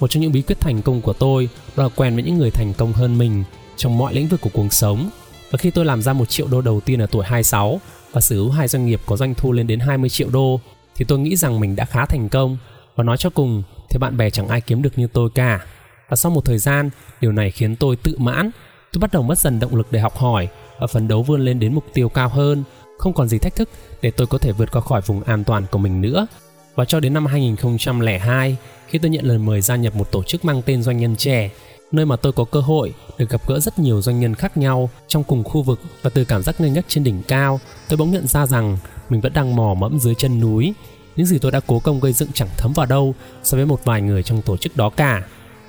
Một 0.00 0.10
trong 0.10 0.20
những 0.20 0.32
bí 0.32 0.42
quyết 0.42 0.60
thành 0.60 0.82
công 0.82 1.00
của 1.00 1.12
tôi 1.12 1.48
đó 1.76 1.82
là 1.82 1.88
quen 1.96 2.14
với 2.14 2.22
những 2.22 2.38
người 2.38 2.50
thành 2.50 2.74
công 2.74 2.92
hơn 2.92 3.18
mình 3.18 3.44
trong 3.76 3.98
mọi 3.98 4.14
lĩnh 4.14 4.28
vực 4.28 4.40
của 4.40 4.50
cuộc 4.52 4.72
sống. 4.72 5.10
Và 5.50 5.58
khi 5.58 5.70
tôi 5.70 5.84
làm 5.84 6.02
ra 6.02 6.12
một 6.12 6.28
triệu 6.28 6.46
đô 6.48 6.60
đầu 6.60 6.80
tiên 6.80 7.00
ở 7.02 7.06
tuổi 7.06 7.24
26 7.24 7.80
và 8.12 8.20
sở 8.20 8.36
hữu 8.36 8.50
hai 8.50 8.68
doanh 8.68 8.86
nghiệp 8.86 9.00
có 9.06 9.16
doanh 9.16 9.34
thu 9.34 9.52
lên 9.52 9.66
đến 9.66 9.80
20 9.80 10.10
triệu 10.10 10.28
đô 10.30 10.60
thì 10.96 11.04
tôi 11.04 11.18
nghĩ 11.18 11.36
rằng 11.36 11.60
mình 11.60 11.76
đã 11.76 11.84
khá 11.84 12.06
thành 12.06 12.28
công 12.28 12.56
và 12.96 13.04
nói 13.04 13.16
cho 13.16 13.30
cùng 13.30 13.62
thì 13.90 13.98
bạn 13.98 14.16
bè 14.16 14.30
chẳng 14.30 14.48
ai 14.48 14.60
kiếm 14.60 14.82
được 14.82 14.98
như 14.98 15.06
tôi 15.06 15.30
cả. 15.34 15.66
Và 16.08 16.16
sau 16.16 16.32
một 16.32 16.44
thời 16.44 16.58
gian, 16.58 16.90
điều 17.20 17.32
này 17.32 17.50
khiến 17.50 17.76
tôi 17.76 17.96
tự 17.96 18.16
mãn. 18.18 18.50
Tôi 18.92 19.00
bắt 19.00 19.12
đầu 19.12 19.22
mất 19.22 19.38
dần 19.38 19.60
động 19.60 19.76
lực 19.76 19.86
để 19.90 20.00
học 20.00 20.16
hỏi 20.16 20.48
phấn 20.86 21.08
đấu 21.08 21.22
vươn 21.22 21.40
lên 21.40 21.58
đến 21.58 21.74
mục 21.74 21.84
tiêu 21.92 22.08
cao 22.08 22.28
hơn. 22.28 22.64
Không 22.98 23.12
còn 23.12 23.28
gì 23.28 23.38
thách 23.38 23.54
thức 23.54 23.68
để 24.02 24.10
tôi 24.10 24.26
có 24.26 24.38
thể 24.38 24.52
vượt 24.52 24.72
qua 24.72 24.80
khỏi 24.80 25.00
vùng 25.06 25.22
an 25.22 25.44
toàn 25.44 25.64
của 25.70 25.78
mình 25.78 26.00
nữa. 26.00 26.26
Và 26.74 26.84
cho 26.84 27.00
đến 27.00 27.14
năm 27.14 27.26
2002, 27.26 28.56
khi 28.86 28.98
tôi 28.98 29.10
nhận 29.10 29.24
lời 29.24 29.38
mời 29.38 29.60
gia 29.60 29.76
nhập 29.76 29.96
một 29.96 30.10
tổ 30.12 30.22
chức 30.22 30.44
mang 30.44 30.62
tên 30.66 30.82
Doanh 30.82 30.98
nhân 30.98 31.16
trẻ, 31.16 31.50
nơi 31.92 32.06
mà 32.06 32.16
tôi 32.16 32.32
có 32.32 32.44
cơ 32.44 32.60
hội 32.60 32.94
được 33.18 33.30
gặp 33.30 33.48
gỡ 33.48 33.60
rất 33.60 33.78
nhiều 33.78 34.02
doanh 34.02 34.20
nhân 34.20 34.34
khác 34.34 34.56
nhau 34.56 34.90
trong 35.08 35.24
cùng 35.24 35.44
khu 35.44 35.62
vực 35.62 35.80
và 36.02 36.10
từ 36.10 36.24
cảm 36.24 36.42
giác 36.42 36.60
ngây 36.60 36.70
ngất 36.70 36.88
trên 36.88 37.04
đỉnh 37.04 37.22
cao, 37.28 37.60
tôi 37.88 37.96
bỗng 37.96 38.10
nhận 38.10 38.26
ra 38.26 38.46
rằng 38.46 38.78
mình 39.08 39.20
vẫn 39.20 39.32
đang 39.32 39.56
mò 39.56 39.74
mẫm 39.74 39.98
dưới 40.00 40.14
chân 40.14 40.40
núi. 40.40 40.74
Những 41.16 41.26
gì 41.26 41.38
tôi 41.38 41.52
đã 41.52 41.60
cố 41.66 41.78
công 41.78 42.00
gây 42.00 42.12
dựng 42.12 42.28
chẳng 42.34 42.48
thấm 42.56 42.72
vào 42.72 42.86
đâu 42.86 43.14
so 43.42 43.56
với 43.56 43.66
một 43.66 43.84
vài 43.84 44.02
người 44.02 44.22
trong 44.22 44.42
tổ 44.42 44.56
chức 44.56 44.76
đó 44.76 44.90
cả. 44.90 45.22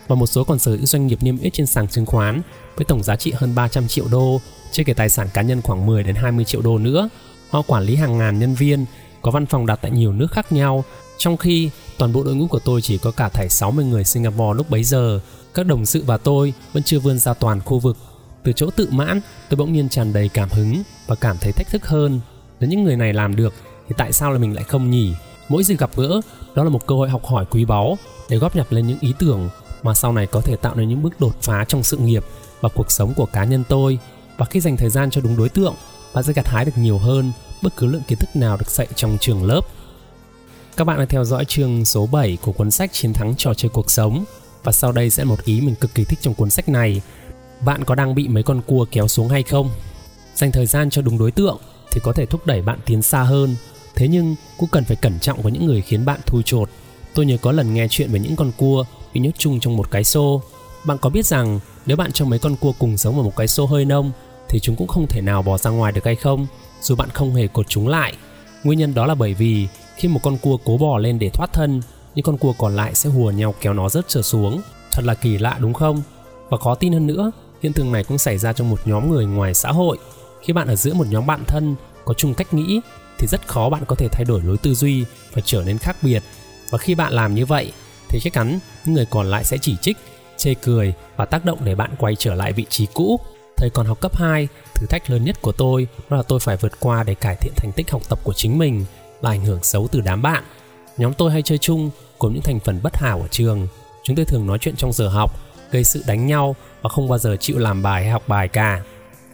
Và 0.10 0.16
một 0.16 0.28
số 0.28 0.44
còn 0.44 0.60
sở 0.60 0.72
hữu 0.72 0.86
doanh 0.86 1.08
nghiệp 1.08 1.24
niêm 1.24 1.38
yết 1.38 1.54
trên 1.54 1.66
sàn 1.66 1.88
chứng 1.88 2.06
khoán 2.06 2.42
với 2.76 2.86
tổng 2.86 3.04
giá 3.04 3.16
trị 3.16 3.34
hơn 3.36 3.56
300 3.56 3.88
triệu 3.88 4.06
đô 4.12 4.42
chưa 4.72 4.84
kể 4.84 4.94
tài 4.94 5.10
sản 5.10 5.28
cá 5.34 5.42
nhân 5.42 5.62
khoảng 5.62 5.86
10 5.86 6.04
đến 6.04 6.16
20 6.16 6.46
triệu 6.46 6.62
đô 6.62 6.78
nữa. 6.78 7.10
Họ 7.50 7.62
quản 7.62 7.84
lý 7.84 7.96
hàng 7.96 8.18
ngàn 8.18 8.40
nhân 8.40 8.54
viên, 8.54 8.86
có 9.22 9.32
văn 9.32 9.46
phòng 9.46 9.66
đặt 9.66 9.80
tại 9.82 9.92
nhiều 9.92 10.14
nước 10.14 10.32
khác 10.32 10.52
nhau, 10.52 10.84
trong 11.18 11.38
khi 11.38 11.70
toàn 11.98 12.14
bộ 12.14 12.24
đội 12.24 12.36
ngũ 12.36 12.48
của 12.48 12.60
tôi 12.60 12.82
chỉ 12.82 12.98
có 12.98 13.12
cả 13.12 13.30
thảy 13.30 13.50
60 13.50 13.86
người 13.86 14.04
Singapore 14.04 14.58
lúc 14.58 14.70
bấy 14.70 14.84
giờ. 14.84 15.20
Các 15.54 15.66
đồng 15.66 15.86
sự 15.86 16.04
và 16.06 16.18
tôi 16.18 16.54
vẫn 16.74 16.84
chưa 16.84 17.00
vươn 17.00 17.20
ra 17.20 17.34
toàn 17.34 17.62
khu 17.66 17.80
vực. 17.80 17.98
Từ 18.44 18.54
chỗ 18.54 18.70
tự 18.70 18.88
mãn, 18.92 19.22
tôi 19.50 19.58
bỗng 19.58 19.74
nhiên 19.74 19.90
tràn 19.90 20.14
đầy 20.14 20.30
cảm 20.30 20.50
hứng 20.50 20.84
và 21.08 21.16
cảm 21.16 21.38
thấy 21.42 21.52
thách 21.52 21.70
thức 21.70 21.88
hơn. 21.88 22.20
Nếu 22.60 22.70
những 22.70 22.84
người 22.84 22.96
này 22.96 23.14
làm 23.14 23.36
được 23.36 23.54
thì 23.88 23.96
tại 23.98 24.14
sao 24.14 24.32
là 24.32 24.40
mình 24.40 24.56
lại 24.56 24.64
không 24.64 24.92
nhỉ? 24.92 25.14
Mỗi 25.50 25.64
dịp 25.64 25.80
gặp 25.80 25.90
gỡ, 25.96 26.22
đó 26.56 26.64
là 26.64 26.70
một 26.70 26.88
cơ 26.88 26.96
hội 26.96 27.10
học 27.10 27.26
hỏi 27.26 27.46
quý 27.50 27.66
báu 27.66 27.98
để 28.30 28.38
góp 28.38 28.56
nhặt 28.56 28.74
lên 28.74 28.88
những 28.88 28.98
ý 29.02 29.14
tưởng 29.20 29.50
mà 29.84 29.94
sau 29.94 30.14
này 30.14 30.28
có 30.28 30.42
thể 30.42 30.56
tạo 30.56 30.76
nên 30.76 30.90
những 30.90 31.04
bước 31.04 31.20
đột 31.20 31.36
phá 31.42 31.66
trong 31.68 31.84
sự 31.84 31.98
nghiệp 31.98 32.26
và 32.62 32.70
cuộc 32.70 32.92
sống 32.92 33.14
của 33.14 33.26
cá 33.26 33.44
nhân 33.44 33.64
tôi 33.70 34.00
và 34.38 34.46
khi 34.46 34.60
dành 34.60 34.78
thời 34.78 34.90
gian 34.90 35.10
cho 35.12 35.22
đúng 35.22 35.38
đối 35.38 35.50
tượng, 35.50 35.76
bạn 36.14 36.24
sẽ 36.24 36.34
gặt 36.34 36.48
hái 36.48 36.66
được 36.66 36.78
nhiều 36.78 36.98
hơn 36.98 37.32
bất 37.62 37.76
cứ 37.78 37.88
lượng 37.88 38.02
kiến 38.08 38.20
thức 38.20 38.36
nào 38.36 38.58
được 38.58 38.70
dạy 38.70 38.88
trong 38.96 39.18
trường 39.22 39.46
lớp. 39.46 39.62
Các 40.78 40.86
bạn 40.86 40.98
đang 40.98 41.08
theo 41.08 41.24
dõi 41.26 41.46
chương 41.46 41.86
số 41.86 42.08
7 42.08 42.38
của 42.42 42.52
cuốn 42.52 42.72
sách 42.72 42.94
Chiến 42.94 43.14
thắng 43.14 43.36
trò 43.36 43.54
chơi 43.54 43.70
cuộc 43.70 43.92
sống 43.92 44.26
và 44.64 44.72
sau 44.72 44.92
đây 44.92 45.10
sẽ 45.10 45.24
một 45.24 45.44
ý 45.44 45.62
mình 45.62 45.76
cực 45.76 45.96
kỳ 45.96 46.04
thích 46.04 46.20
trong 46.22 46.34
cuốn 46.34 46.50
sách 46.50 46.70
này. 46.70 47.02
Bạn 47.66 47.84
có 47.84 47.96
đang 47.96 48.16
bị 48.16 48.28
mấy 48.28 48.44
con 48.44 48.62
cua 48.62 48.86
kéo 48.92 49.08
xuống 49.08 49.30
hay 49.30 49.44
không? 49.44 49.70
Dành 50.36 50.52
thời 50.52 50.66
gian 50.66 50.90
cho 50.90 51.02
đúng 51.02 51.18
đối 51.18 51.32
tượng 51.32 51.58
thì 51.92 52.02
có 52.04 52.14
thể 52.14 52.26
thúc 52.26 52.46
đẩy 52.46 52.62
bạn 52.62 52.80
tiến 52.86 53.02
xa 53.02 53.24
hơn. 53.24 53.56
Thế 53.96 54.08
nhưng 54.08 54.36
cũng 54.58 54.70
cần 54.70 54.84
phải 54.84 54.96
cẩn 54.96 55.20
trọng 55.20 55.42
với 55.42 55.52
những 55.52 55.66
người 55.66 55.82
khiến 55.82 56.06
bạn 56.06 56.20
thui 56.26 56.44
chột. 56.46 56.70
Tôi 57.14 57.26
nhớ 57.26 57.38
có 57.42 57.52
lần 57.52 57.74
nghe 57.74 57.88
chuyện 57.90 58.12
về 58.12 58.20
những 58.20 58.36
con 58.36 58.52
cua 58.58 58.86
bị 59.14 59.22
nhốt 59.22 59.32
chung 59.38 59.60
trong 59.60 59.78
một 59.78 59.92
cái 59.92 60.04
xô. 60.04 60.42
Bạn 60.84 60.98
có 60.98 61.10
biết 61.10 61.26
rằng 61.26 61.60
nếu 61.86 61.98
bạn 61.98 62.12
cho 62.12 62.26
mấy 62.26 62.40
con 62.40 62.56
cua 62.56 62.74
cùng 62.80 62.98
sống 62.98 63.18
ở 63.18 63.24
một 63.24 63.36
cái 63.36 63.48
xô 63.48 63.66
hơi 63.66 63.86
nông 63.86 64.12
thì 64.50 64.60
chúng 64.60 64.76
cũng 64.76 64.88
không 64.88 65.08
thể 65.08 65.22
nào 65.22 65.42
bò 65.42 65.58
ra 65.58 65.72
ngoài 65.72 65.92
được 65.92 66.06
hay 66.06 66.16
không, 66.16 66.48
dù 66.82 66.96
bạn 66.96 67.10
không 67.10 67.36
hề 67.36 67.48
cột 67.48 67.70
chúng 67.70 67.88
lại 67.88 68.14
nguyên 68.64 68.80
nhân 68.80 68.94
đó 68.94 69.06
là 69.06 69.16
bởi 69.16 69.34
vì 69.34 69.68
khi 69.96 70.08
một 70.08 70.20
con 70.24 70.38
cua 70.38 70.58
cố 70.66 70.78
bò 70.78 70.98
lên 70.98 71.20
để 71.20 71.30
thoát 71.30 71.54
thân, 71.54 71.82
những 72.16 72.24
con 72.24 72.38
cua 72.38 72.54
còn 72.58 72.76
lại 72.76 72.96
sẽ 72.96 73.10
hùa 73.10 73.32
nhau 73.32 73.54
kéo 73.62 73.74
nó 73.74 73.90
rớt 73.90 74.06
trở 74.08 74.22
xuống 74.22 74.62
thật 74.92 75.02
là 75.06 75.14
kỳ 75.14 75.38
lạ, 75.38 75.58
đúng 75.62 75.74
không 75.74 76.02
và 76.50 76.58
khó 76.58 76.76
tin 76.76 76.94
hơn 76.94 77.08
nữa, 77.08 77.32
hiện 77.62 77.74
tượng 77.74 77.92
này 77.92 78.04
cũng 78.04 78.18
xảy 78.18 78.38
ra 78.38 78.54
trong 78.54 78.70
một 78.70 78.80
nhóm 78.86 79.12
người 79.12 79.26
ngoài 79.26 79.54
xã 79.54 79.72
hội. 79.72 79.98
Khi 80.42 80.54
bạn 80.54 80.68
ở 80.68 80.76
giữa 80.76 80.94
một 80.94 81.08
nhóm 81.10 81.28
bạn 81.28 81.44
thân 81.48 81.76
có 82.06 82.14
chung 82.14 82.34
cách 82.34 82.54
nghĩ 82.54 82.80
thì 83.20 83.28
rất 83.28 83.48
khó 83.48 83.70
bạn 83.70 83.84
có 83.88 83.96
thể 83.96 84.08
thay 84.12 84.26
đổi 84.26 84.42
lối 84.42 84.58
tư 84.58 84.74
duy 84.74 85.06
và 85.34 85.42
trở 85.46 85.64
nên 85.64 85.78
khác 85.78 85.98
biệt. 86.02 86.24
Và 86.72 86.78
khi 86.78 86.96
bạn 86.96 87.14
làm 87.14 87.36
như 87.36 87.46
vậy 87.46 87.72
thì 88.10 88.20
chắc 88.24 88.34
chắn 88.34 88.60
những 88.86 88.96
người 88.96 89.06
còn 89.06 89.28
lại 89.30 89.44
sẽ 89.44 89.58
chỉ 89.62 89.76
trích, 89.82 89.98
chê 90.38 90.54
cười 90.54 90.94
và 91.16 91.26
tác 91.26 91.46
động 91.46 91.60
để 91.64 91.76
bạn 91.76 91.96
quay 91.98 92.16
trở 92.16 92.36
lại 92.36 92.54
vị 92.54 92.66
trí 92.70 92.88
cũ. 92.94 93.20
Thời 93.58 93.70
còn 93.70 93.86
học 93.86 94.02
cấp 94.02 94.16
2, 94.16 94.48
thử 94.76 94.88
thách 94.90 95.10
lớn 95.10 95.26
nhất 95.26 95.42
của 95.42 95.52
tôi 95.52 95.88
đó 96.10 96.18
là 96.18 96.24
tôi 96.24 96.40
phải 96.40 96.58
vượt 96.58 96.80
qua 96.80 97.04
để 97.04 97.16
cải 97.16 97.36
thiện 97.36 97.54
thành 97.56 97.72
tích 97.72 97.92
học 97.92 98.02
tập 98.10 98.20
của 98.24 98.34
chính 98.34 98.58
mình 98.58 98.86
và 99.22 99.30
ảnh 99.30 99.46
hưởng 99.46 99.64
xấu 99.64 99.88
từ 99.92 100.02
đám 100.02 100.22
bạn. 100.22 100.44
Nhóm 100.98 101.14
tôi 101.14 101.32
hay 101.32 101.42
chơi 101.42 101.58
chung 101.58 101.90
cùng 102.18 102.34
những 102.34 102.44
thành 102.44 102.60
phần 102.60 102.80
bất 102.84 102.98
hảo 102.98 103.22
ở 103.22 103.28
trường. 103.28 103.68
Chúng 104.04 104.16
tôi 104.16 104.26
thường 104.26 104.48
nói 104.48 104.58
chuyện 104.62 104.76
trong 104.76 104.94
giờ 104.94 105.10
học, 105.10 105.40
gây 105.72 105.84
sự 105.84 106.04
đánh 106.08 106.28
nhau 106.28 106.56
và 106.82 106.90
không 106.90 107.08
bao 107.08 107.18
giờ 107.18 107.38
chịu 107.40 107.58
làm 107.58 107.84
bài 107.84 108.04
hay 108.04 108.12
học 108.12 108.24
bài 108.28 108.48
cả. 108.48 108.84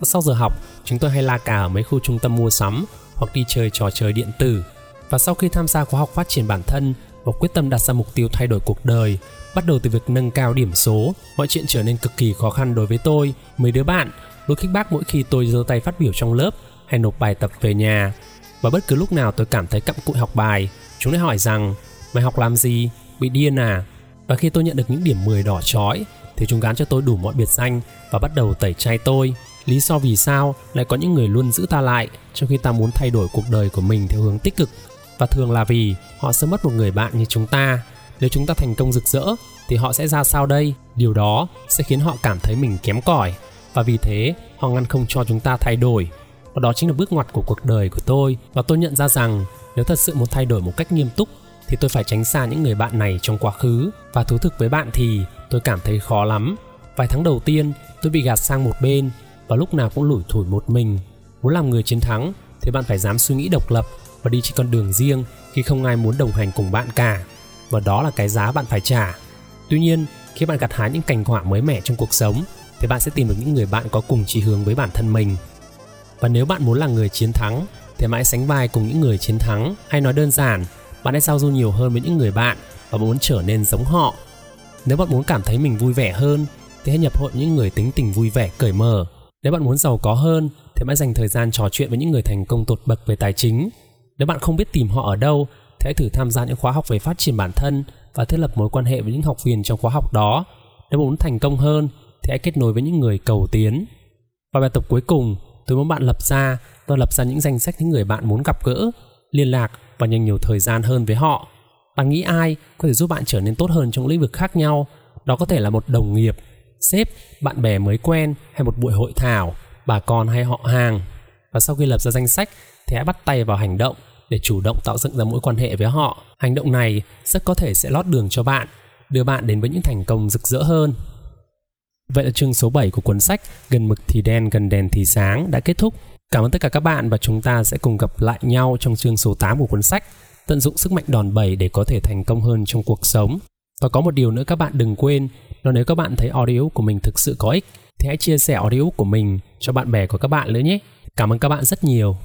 Sau 0.01 0.21
giờ 0.21 0.33
học, 0.33 0.53
chúng 0.83 0.99
tôi 0.99 1.11
hay 1.11 1.23
la 1.23 1.37
cà 1.37 1.57
ở 1.57 1.69
mấy 1.69 1.83
khu 1.83 1.99
trung 1.99 2.19
tâm 2.19 2.35
mua 2.35 2.49
sắm 2.49 2.85
hoặc 3.15 3.33
đi 3.33 3.45
chơi 3.47 3.69
trò 3.69 3.89
chơi 3.89 4.13
điện 4.13 4.31
tử. 4.39 4.63
Và 5.09 5.17
sau 5.17 5.35
khi 5.35 5.49
tham 5.49 5.67
gia 5.67 5.85
khóa 5.85 5.99
học 5.99 6.09
phát 6.13 6.29
triển 6.29 6.47
bản 6.47 6.61
thân 6.67 6.93
và 7.25 7.31
quyết 7.39 7.53
tâm 7.53 7.69
đặt 7.69 7.77
ra 7.77 7.93
mục 7.93 8.13
tiêu 8.13 8.27
thay 8.33 8.47
đổi 8.47 8.59
cuộc 8.59 8.85
đời, 8.85 9.17
bắt 9.55 9.65
đầu 9.67 9.79
từ 9.79 9.89
việc 9.89 10.09
nâng 10.09 10.31
cao 10.31 10.53
điểm 10.53 10.75
số, 10.75 11.13
mọi 11.37 11.47
chuyện 11.47 11.65
trở 11.67 11.83
nên 11.83 11.97
cực 11.97 12.17
kỳ 12.17 12.33
khó 12.39 12.49
khăn 12.49 12.75
đối 12.75 12.85
với 12.85 12.97
tôi, 12.97 13.33
mấy 13.57 13.71
đứa 13.71 13.83
bạn, 13.83 14.11
đôi 14.47 14.55
khích 14.55 14.71
bác 14.71 14.91
mỗi 14.91 15.03
khi 15.03 15.23
tôi 15.29 15.47
giơ 15.47 15.63
tay 15.67 15.79
phát 15.79 15.99
biểu 15.99 16.13
trong 16.13 16.33
lớp 16.33 16.51
hay 16.85 16.99
nộp 16.99 17.19
bài 17.19 17.35
tập 17.35 17.51
về 17.61 17.73
nhà. 17.73 18.13
Và 18.61 18.69
bất 18.69 18.87
cứ 18.87 18.95
lúc 18.95 19.11
nào 19.11 19.31
tôi 19.31 19.45
cảm 19.45 19.67
thấy 19.67 19.81
cặm 19.81 19.95
cụi 20.05 20.17
học 20.17 20.35
bài, 20.35 20.69
chúng 20.99 21.13
lại 21.13 21.21
hỏi 21.21 21.37
rằng 21.37 21.75
Mày 22.15 22.23
học 22.23 22.39
làm 22.39 22.55
gì? 22.55 22.89
Bị 23.19 23.29
điên 23.29 23.55
à? 23.59 23.83
Và 24.27 24.35
khi 24.35 24.49
tôi 24.49 24.63
nhận 24.63 24.75
được 24.75 24.83
những 24.87 25.03
điểm 25.03 25.25
10 25.25 25.43
đỏ 25.43 25.61
chói 25.61 26.05
thì 26.35 26.45
chúng 26.45 26.59
gán 26.59 26.75
cho 26.75 26.85
tôi 26.85 27.01
đủ 27.01 27.17
mọi 27.17 27.33
biệt 27.33 27.49
danh 27.49 27.81
và 28.11 28.19
bắt 28.19 28.31
đầu 28.35 28.53
tẩy 28.53 28.73
chay 28.73 28.97
tôi. 28.97 29.33
Lý 29.65 29.79
do 29.79 29.99
vì 29.99 30.15
sao 30.15 30.55
lại 30.73 30.85
có 30.85 30.95
những 30.95 31.13
người 31.13 31.27
luôn 31.27 31.51
giữ 31.51 31.65
ta 31.69 31.81
lại 31.81 32.07
trong 32.33 32.49
khi 32.49 32.57
ta 32.57 32.71
muốn 32.71 32.91
thay 32.91 33.09
đổi 33.09 33.27
cuộc 33.33 33.43
đời 33.51 33.69
của 33.69 33.81
mình 33.81 34.07
theo 34.07 34.21
hướng 34.21 34.39
tích 34.39 34.55
cực 34.55 34.69
và 35.17 35.25
thường 35.25 35.51
là 35.51 35.63
vì 35.63 35.95
họ 36.19 36.31
sẽ 36.31 36.47
mất 36.47 36.65
một 36.65 36.71
người 36.73 36.91
bạn 36.91 37.17
như 37.17 37.25
chúng 37.25 37.47
ta. 37.47 37.79
Nếu 38.19 38.29
chúng 38.29 38.45
ta 38.45 38.53
thành 38.53 38.75
công 38.75 38.93
rực 38.93 39.07
rỡ, 39.07 39.25
thì 39.67 39.75
họ 39.75 39.93
sẽ 39.93 40.07
ra 40.07 40.23
sao 40.23 40.45
đây? 40.45 40.73
Điều 40.95 41.13
đó 41.13 41.47
sẽ 41.69 41.83
khiến 41.83 41.99
họ 41.99 42.17
cảm 42.23 42.39
thấy 42.39 42.55
mình 42.55 42.77
kém 42.83 43.01
cỏi 43.01 43.33
và 43.73 43.81
vì 43.81 43.97
thế, 43.97 44.33
họ 44.57 44.69
ngăn 44.69 44.85
không 44.85 45.05
cho 45.07 45.23
chúng 45.23 45.39
ta 45.39 45.57
thay 45.57 45.75
đổi. 45.75 46.09
Và 46.53 46.59
đó 46.59 46.73
chính 46.73 46.89
là 46.89 46.95
bước 46.97 47.13
ngoặt 47.13 47.27
của 47.31 47.41
cuộc 47.41 47.65
đời 47.65 47.89
của 47.89 48.01
tôi 48.05 48.37
và 48.53 48.61
tôi 48.61 48.77
nhận 48.77 48.95
ra 48.95 49.07
rằng, 49.07 49.45
nếu 49.75 49.85
thật 49.85 49.99
sự 49.99 50.15
muốn 50.15 50.27
thay 50.27 50.45
đổi 50.45 50.61
một 50.61 50.77
cách 50.77 50.91
nghiêm 50.91 51.09
túc, 51.15 51.29
thì 51.67 51.77
tôi 51.79 51.89
phải 51.89 52.03
tránh 52.03 52.25
xa 52.25 52.45
những 52.45 52.63
người 52.63 52.75
bạn 52.75 52.99
này 52.99 53.19
trong 53.21 53.37
quá 53.37 53.51
khứ 53.51 53.91
và 54.13 54.23
thú 54.23 54.37
thực 54.37 54.53
với 54.59 54.69
bạn 54.69 54.89
thì, 54.93 55.21
tôi 55.49 55.61
cảm 55.61 55.79
thấy 55.83 55.99
khó 55.99 56.25
lắm 56.25 56.55
vài 56.95 57.07
tháng 57.07 57.23
đầu 57.23 57.41
tiên, 57.45 57.73
tôi 58.01 58.11
bị 58.11 58.21
gạt 58.21 58.35
sang 58.35 58.63
một 58.63 58.73
bên, 58.81 59.09
và 59.47 59.55
lúc 59.55 59.73
nào 59.73 59.89
cũng 59.95 60.03
lủi 60.03 60.23
thủi 60.29 60.45
một 60.45 60.69
mình 60.69 60.99
muốn 61.41 61.53
làm 61.53 61.69
người 61.69 61.83
chiến 61.83 61.99
thắng, 61.99 62.33
thì 62.61 62.71
bạn 62.71 62.83
phải 62.83 62.97
dám 62.97 63.19
suy 63.19 63.35
nghĩ 63.35 63.47
độc 63.47 63.71
lập 63.71 63.85
và 64.25 64.29
đi 64.29 64.41
trên 64.41 64.53
con 64.55 64.71
đường 64.71 64.93
riêng 64.93 65.23
khi 65.53 65.61
không 65.61 65.83
ai 65.83 65.95
muốn 65.95 66.17
đồng 66.17 66.31
hành 66.31 66.51
cùng 66.55 66.71
bạn 66.71 66.87
cả. 66.95 67.23
Và 67.69 67.79
đó 67.79 68.01
là 68.01 68.11
cái 68.11 68.29
giá 68.29 68.51
bạn 68.51 68.65
phải 68.65 68.81
trả. 68.81 69.17
Tuy 69.69 69.79
nhiên, 69.79 70.05
khi 70.35 70.45
bạn 70.45 70.57
gặt 70.57 70.73
hái 70.73 70.89
những 70.89 71.01
cảnh 71.01 71.23
quả 71.23 71.43
mới 71.43 71.61
mẻ 71.61 71.81
trong 71.83 71.97
cuộc 71.97 72.13
sống, 72.13 72.43
thì 72.79 72.87
bạn 72.87 72.99
sẽ 72.99 73.11
tìm 73.15 73.27
được 73.27 73.35
những 73.39 73.53
người 73.53 73.65
bạn 73.65 73.85
có 73.91 74.01
cùng 74.07 74.23
chí 74.25 74.39
hướng 74.41 74.63
với 74.63 74.75
bản 74.75 74.89
thân 74.93 75.13
mình. 75.13 75.35
Và 76.19 76.27
nếu 76.27 76.45
bạn 76.45 76.65
muốn 76.65 76.77
là 76.77 76.87
người 76.87 77.09
chiến 77.09 77.31
thắng, 77.33 77.65
thì 77.97 78.07
mãi 78.07 78.25
sánh 78.25 78.47
vai 78.47 78.67
cùng 78.67 78.87
những 78.87 79.01
người 79.01 79.17
chiến 79.17 79.39
thắng. 79.39 79.75
Hay 79.87 80.01
nói 80.01 80.13
đơn 80.13 80.31
giản, 80.31 80.65
bạn 81.03 81.13
hãy 81.13 81.21
giao 81.21 81.39
du 81.39 81.47
nhiều 81.47 81.71
hơn 81.71 81.91
với 81.91 82.01
những 82.01 82.17
người 82.17 82.31
bạn 82.31 82.57
và 82.89 82.97
muốn 82.97 83.19
trở 83.19 83.41
nên 83.45 83.65
giống 83.65 83.83
họ. 83.83 84.13
Nếu 84.85 84.97
bạn 84.97 85.07
muốn 85.11 85.23
cảm 85.23 85.41
thấy 85.41 85.57
mình 85.57 85.77
vui 85.77 85.93
vẻ 85.93 86.11
hơn, 86.11 86.45
thì 86.83 86.91
hãy 86.91 86.99
nhập 86.99 87.17
hội 87.17 87.31
những 87.33 87.55
người 87.55 87.69
tính 87.69 87.91
tình 87.95 88.11
vui 88.11 88.29
vẻ, 88.29 88.49
cởi 88.57 88.71
mở. 88.71 89.05
Nếu 89.43 89.53
bạn 89.53 89.63
muốn 89.63 89.77
giàu 89.77 89.97
có 89.97 90.13
hơn, 90.13 90.49
thì 90.75 90.83
hãy 90.87 90.95
dành 90.95 91.13
thời 91.13 91.27
gian 91.27 91.51
trò 91.51 91.69
chuyện 91.69 91.89
với 91.89 91.97
những 91.97 92.11
người 92.11 92.21
thành 92.21 92.45
công 92.45 92.65
tột 92.65 92.81
bậc 92.85 93.07
về 93.07 93.15
tài 93.15 93.33
chính 93.33 93.69
nếu 94.17 94.25
bạn 94.25 94.39
không 94.39 94.55
biết 94.55 94.71
tìm 94.71 94.89
họ 94.89 95.09
ở 95.09 95.15
đâu, 95.15 95.47
thì 95.79 95.85
hãy 95.85 95.93
thử 95.93 96.09
tham 96.09 96.31
gia 96.31 96.45
những 96.45 96.55
khóa 96.55 96.71
học 96.71 96.87
về 96.87 96.99
phát 96.99 97.17
triển 97.17 97.37
bản 97.37 97.51
thân 97.55 97.83
và 98.13 98.25
thiết 98.25 98.39
lập 98.39 98.51
mối 98.57 98.69
quan 98.69 98.85
hệ 98.85 99.01
với 99.01 99.11
những 99.13 99.21
học 99.21 99.43
viên 99.43 99.63
trong 99.63 99.77
khóa 99.77 99.91
học 99.91 100.13
đó. 100.13 100.45
Nếu 100.91 100.99
muốn 100.99 101.17
thành 101.17 101.39
công 101.39 101.57
hơn, 101.57 101.89
thì 102.23 102.29
hãy 102.29 102.39
kết 102.39 102.57
nối 102.57 102.73
với 102.73 102.81
những 102.81 102.99
người 102.99 103.17
cầu 103.17 103.47
tiến. 103.51 103.85
Và 104.53 104.59
bài 104.59 104.69
tập 104.73 104.85
cuối 104.89 105.01
cùng, 105.01 105.35
tôi 105.67 105.77
muốn 105.77 105.87
bạn 105.87 106.03
lập 106.03 106.23
ra 106.23 106.57
và 106.87 106.95
lập 106.95 107.13
ra 107.13 107.23
những 107.23 107.41
danh 107.41 107.59
sách 107.59 107.75
những 107.79 107.89
người 107.89 108.03
bạn 108.03 108.27
muốn 108.27 108.43
gặp 108.43 108.63
gỡ, 108.63 108.91
liên 109.31 109.51
lạc 109.51 109.71
và 109.99 110.07
dành 110.07 110.25
nhiều 110.25 110.37
thời 110.37 110.59
gian 110.59 110.83
hơn 110.83 111.05
với 111.05 111.15
họ. 111.15 111.47
Bạn 111.95 112.09
nghĩ 112.09 112.21
ai 112.21 112.55
có 112.77 112.87
thể 112.87 112.93
giúp 112.93 113.09
bạn 113.09 113.25
trở 113.25 113.41
nên 113.41 113.55
tốt 113.55 113.71
hơn 113.71 113.91
trong 113.91 114.07
lĩnh 114.07 114.21
vực 114.21 114.33
khác 114.33 114.55
nhau? 114.55 114.87
Đó 115.25 115.35
có 115.35 115.45
thể 115.45 115.59
là 115.59 115.69
một 115.69 115.89
đồng 115.89 116.13
nghiệp, 116.13 116.35
sếp, 116.91 117.09
bạn 117.41 117.61
bè 117.61 117.79
mới 117.79 117.97
quen 117.97 118.33
hay 118.53 118.63
một 118.63 118.77
buổi 118.77 118.93
hội 118.93 119.13
thảo, 119.15 119.55
bà 119.85 119.99
con 119.99 120.27
hay 120.27 120.43
họ 120.43 120.59
hàng. 120.63 121.01
Và 121.53 121.59
sau 121.59 121.75
khi 121.75 121.85
lập 121.85 122.01
ra 122.01 122.11
danh 122.11 122.27
sách 122.27 122.49
thì 122.87 122.95
hãy 122.95 123.05
bắt 123.05 123.25
tay 123.25 123.43
vào 123.43 123.57
hành 123.57 123.77
động 123.77 123.95
để 124.29 124.39
chủ 124.39 124.61
động 124.61 124.77
tạo 124.83 124.97
dựng 124.97 125.17
ra 125.17 125.23
mối 125.23 125.39
quan 125.41 125.55
hệ 125.55 125.75
với 125.75 125.87
họ 125.87 126.23
hành 126.37 126.55
động 126.55 126.71
này 126.71 127.01
rất 127.25 127.45
có 127.45 127.53
thể 127.53 127.73
sẽ 127.73 127.89
lót 127.89 128.07
đường 128.07 128.29
cho 128.29 128.43
bạn 128.43 128.67
đưa 129.09 129.23
bạn 129.23 129.47
đến 129.47 129.61
với 129.61 129.69
những 129.69 129.81
thành 129.81 130.03
công 130.03 130.29
rực 130.29 130.47
rỡ 130.47 130.63
hơn 130.63 130.93
Vậy 132.13 132.25
là 132.25 132.31
chương 132.31 132.53
số 132.53 132.69
7 132.69 132.91
của 132.91 133.01
cuốn 133.01 133.19
sách 133.19 133.41
Gần 133.69 133.87
mực 133.87 133.99
thì 134.07 134.21
đen, 134.21 134.49
gần 134.49 134.69
đèn 134.69 134.89
thì 134.89 135.05
sáng 135.05 135.51
đã 135.51 135.59
kết 135.59 135.77
thúc. 135.77 135.93
Cảm 136.31 136.45
ơn 136.45 136.51
tất 136.51 136.61
cả 136.61 136.69
các 136.69 136.79
bạn 136.79 137.09
và 137.09 137.17
chúng 137.17 137.41
ta 137.41 137.63
sẽ 137.63 137.77
cùng 137.77 137.97
gặp 137.97 138.21
lại 138.21 138.39
nhau 138.41 138.77
trong 138.79 138.95
chương 138.95 139.17
số 139.17 139.33
8 139.33 139.59
của 139.59 139.65
cuốn 139.65 139.81
sách 139.81 140.03
Tận 140.47 140.59
dụng 140.59 140.77
sức 140.77 140.91
mạnh 140.91 141.03
đòn 141.07 141.33
bẩy 141.33 141.55
để 141.55 141.69
có 141.69 141.83
thể 141.83 141.99
thành 141.99 142.23
công 142.23 142.41
hơn 142.41 142.63
trong 142.65 142.83
cuộc 142.83 143.05
sống. 143.05 143.39
Và 143.81 143.89
có 143.89 144.01
một 144.01 144.11
điều 144.11 144.31
nữa 144.31 144.43
các 144.47 144.55
bạn 144.55 144.71
đừng 144.75 144.95
quên, 144.95 145.27
là 145.63 145.71
nếu 145.71 145.85
các 145.85 145.95
bạn 145.95 146.15
thấy 146.15 146.29
audio 146.29 146.61
của 146.73 146.83
mình 146.83 146.99
thực 146.99 147.19
sự 147.19 147.35
có 147.39 147.49
ích 147.49 147.65
thì 147.99 148.07
hãy 148.07 148.17
chia 148.17 148.37
sẻ 148.37 148.53
audio 148.53 148.81
của 148.95 149.03
mình 149.03 149.39
cho 149.59 149.73
bạn 149.73 149.91
bè 149.91 150.07
của 150.07 150.17
các 150.17 150.27
bạn 150.27 150.53
nữa 150.53 150.59
nhé. 150.59 150.79
Cảm 151.15 151.33
ơn 151.33 151.39
các 151.39 151.49
bạn 151.49 151.63
rất 151.63 151.83
nhiều. 151.83 152.15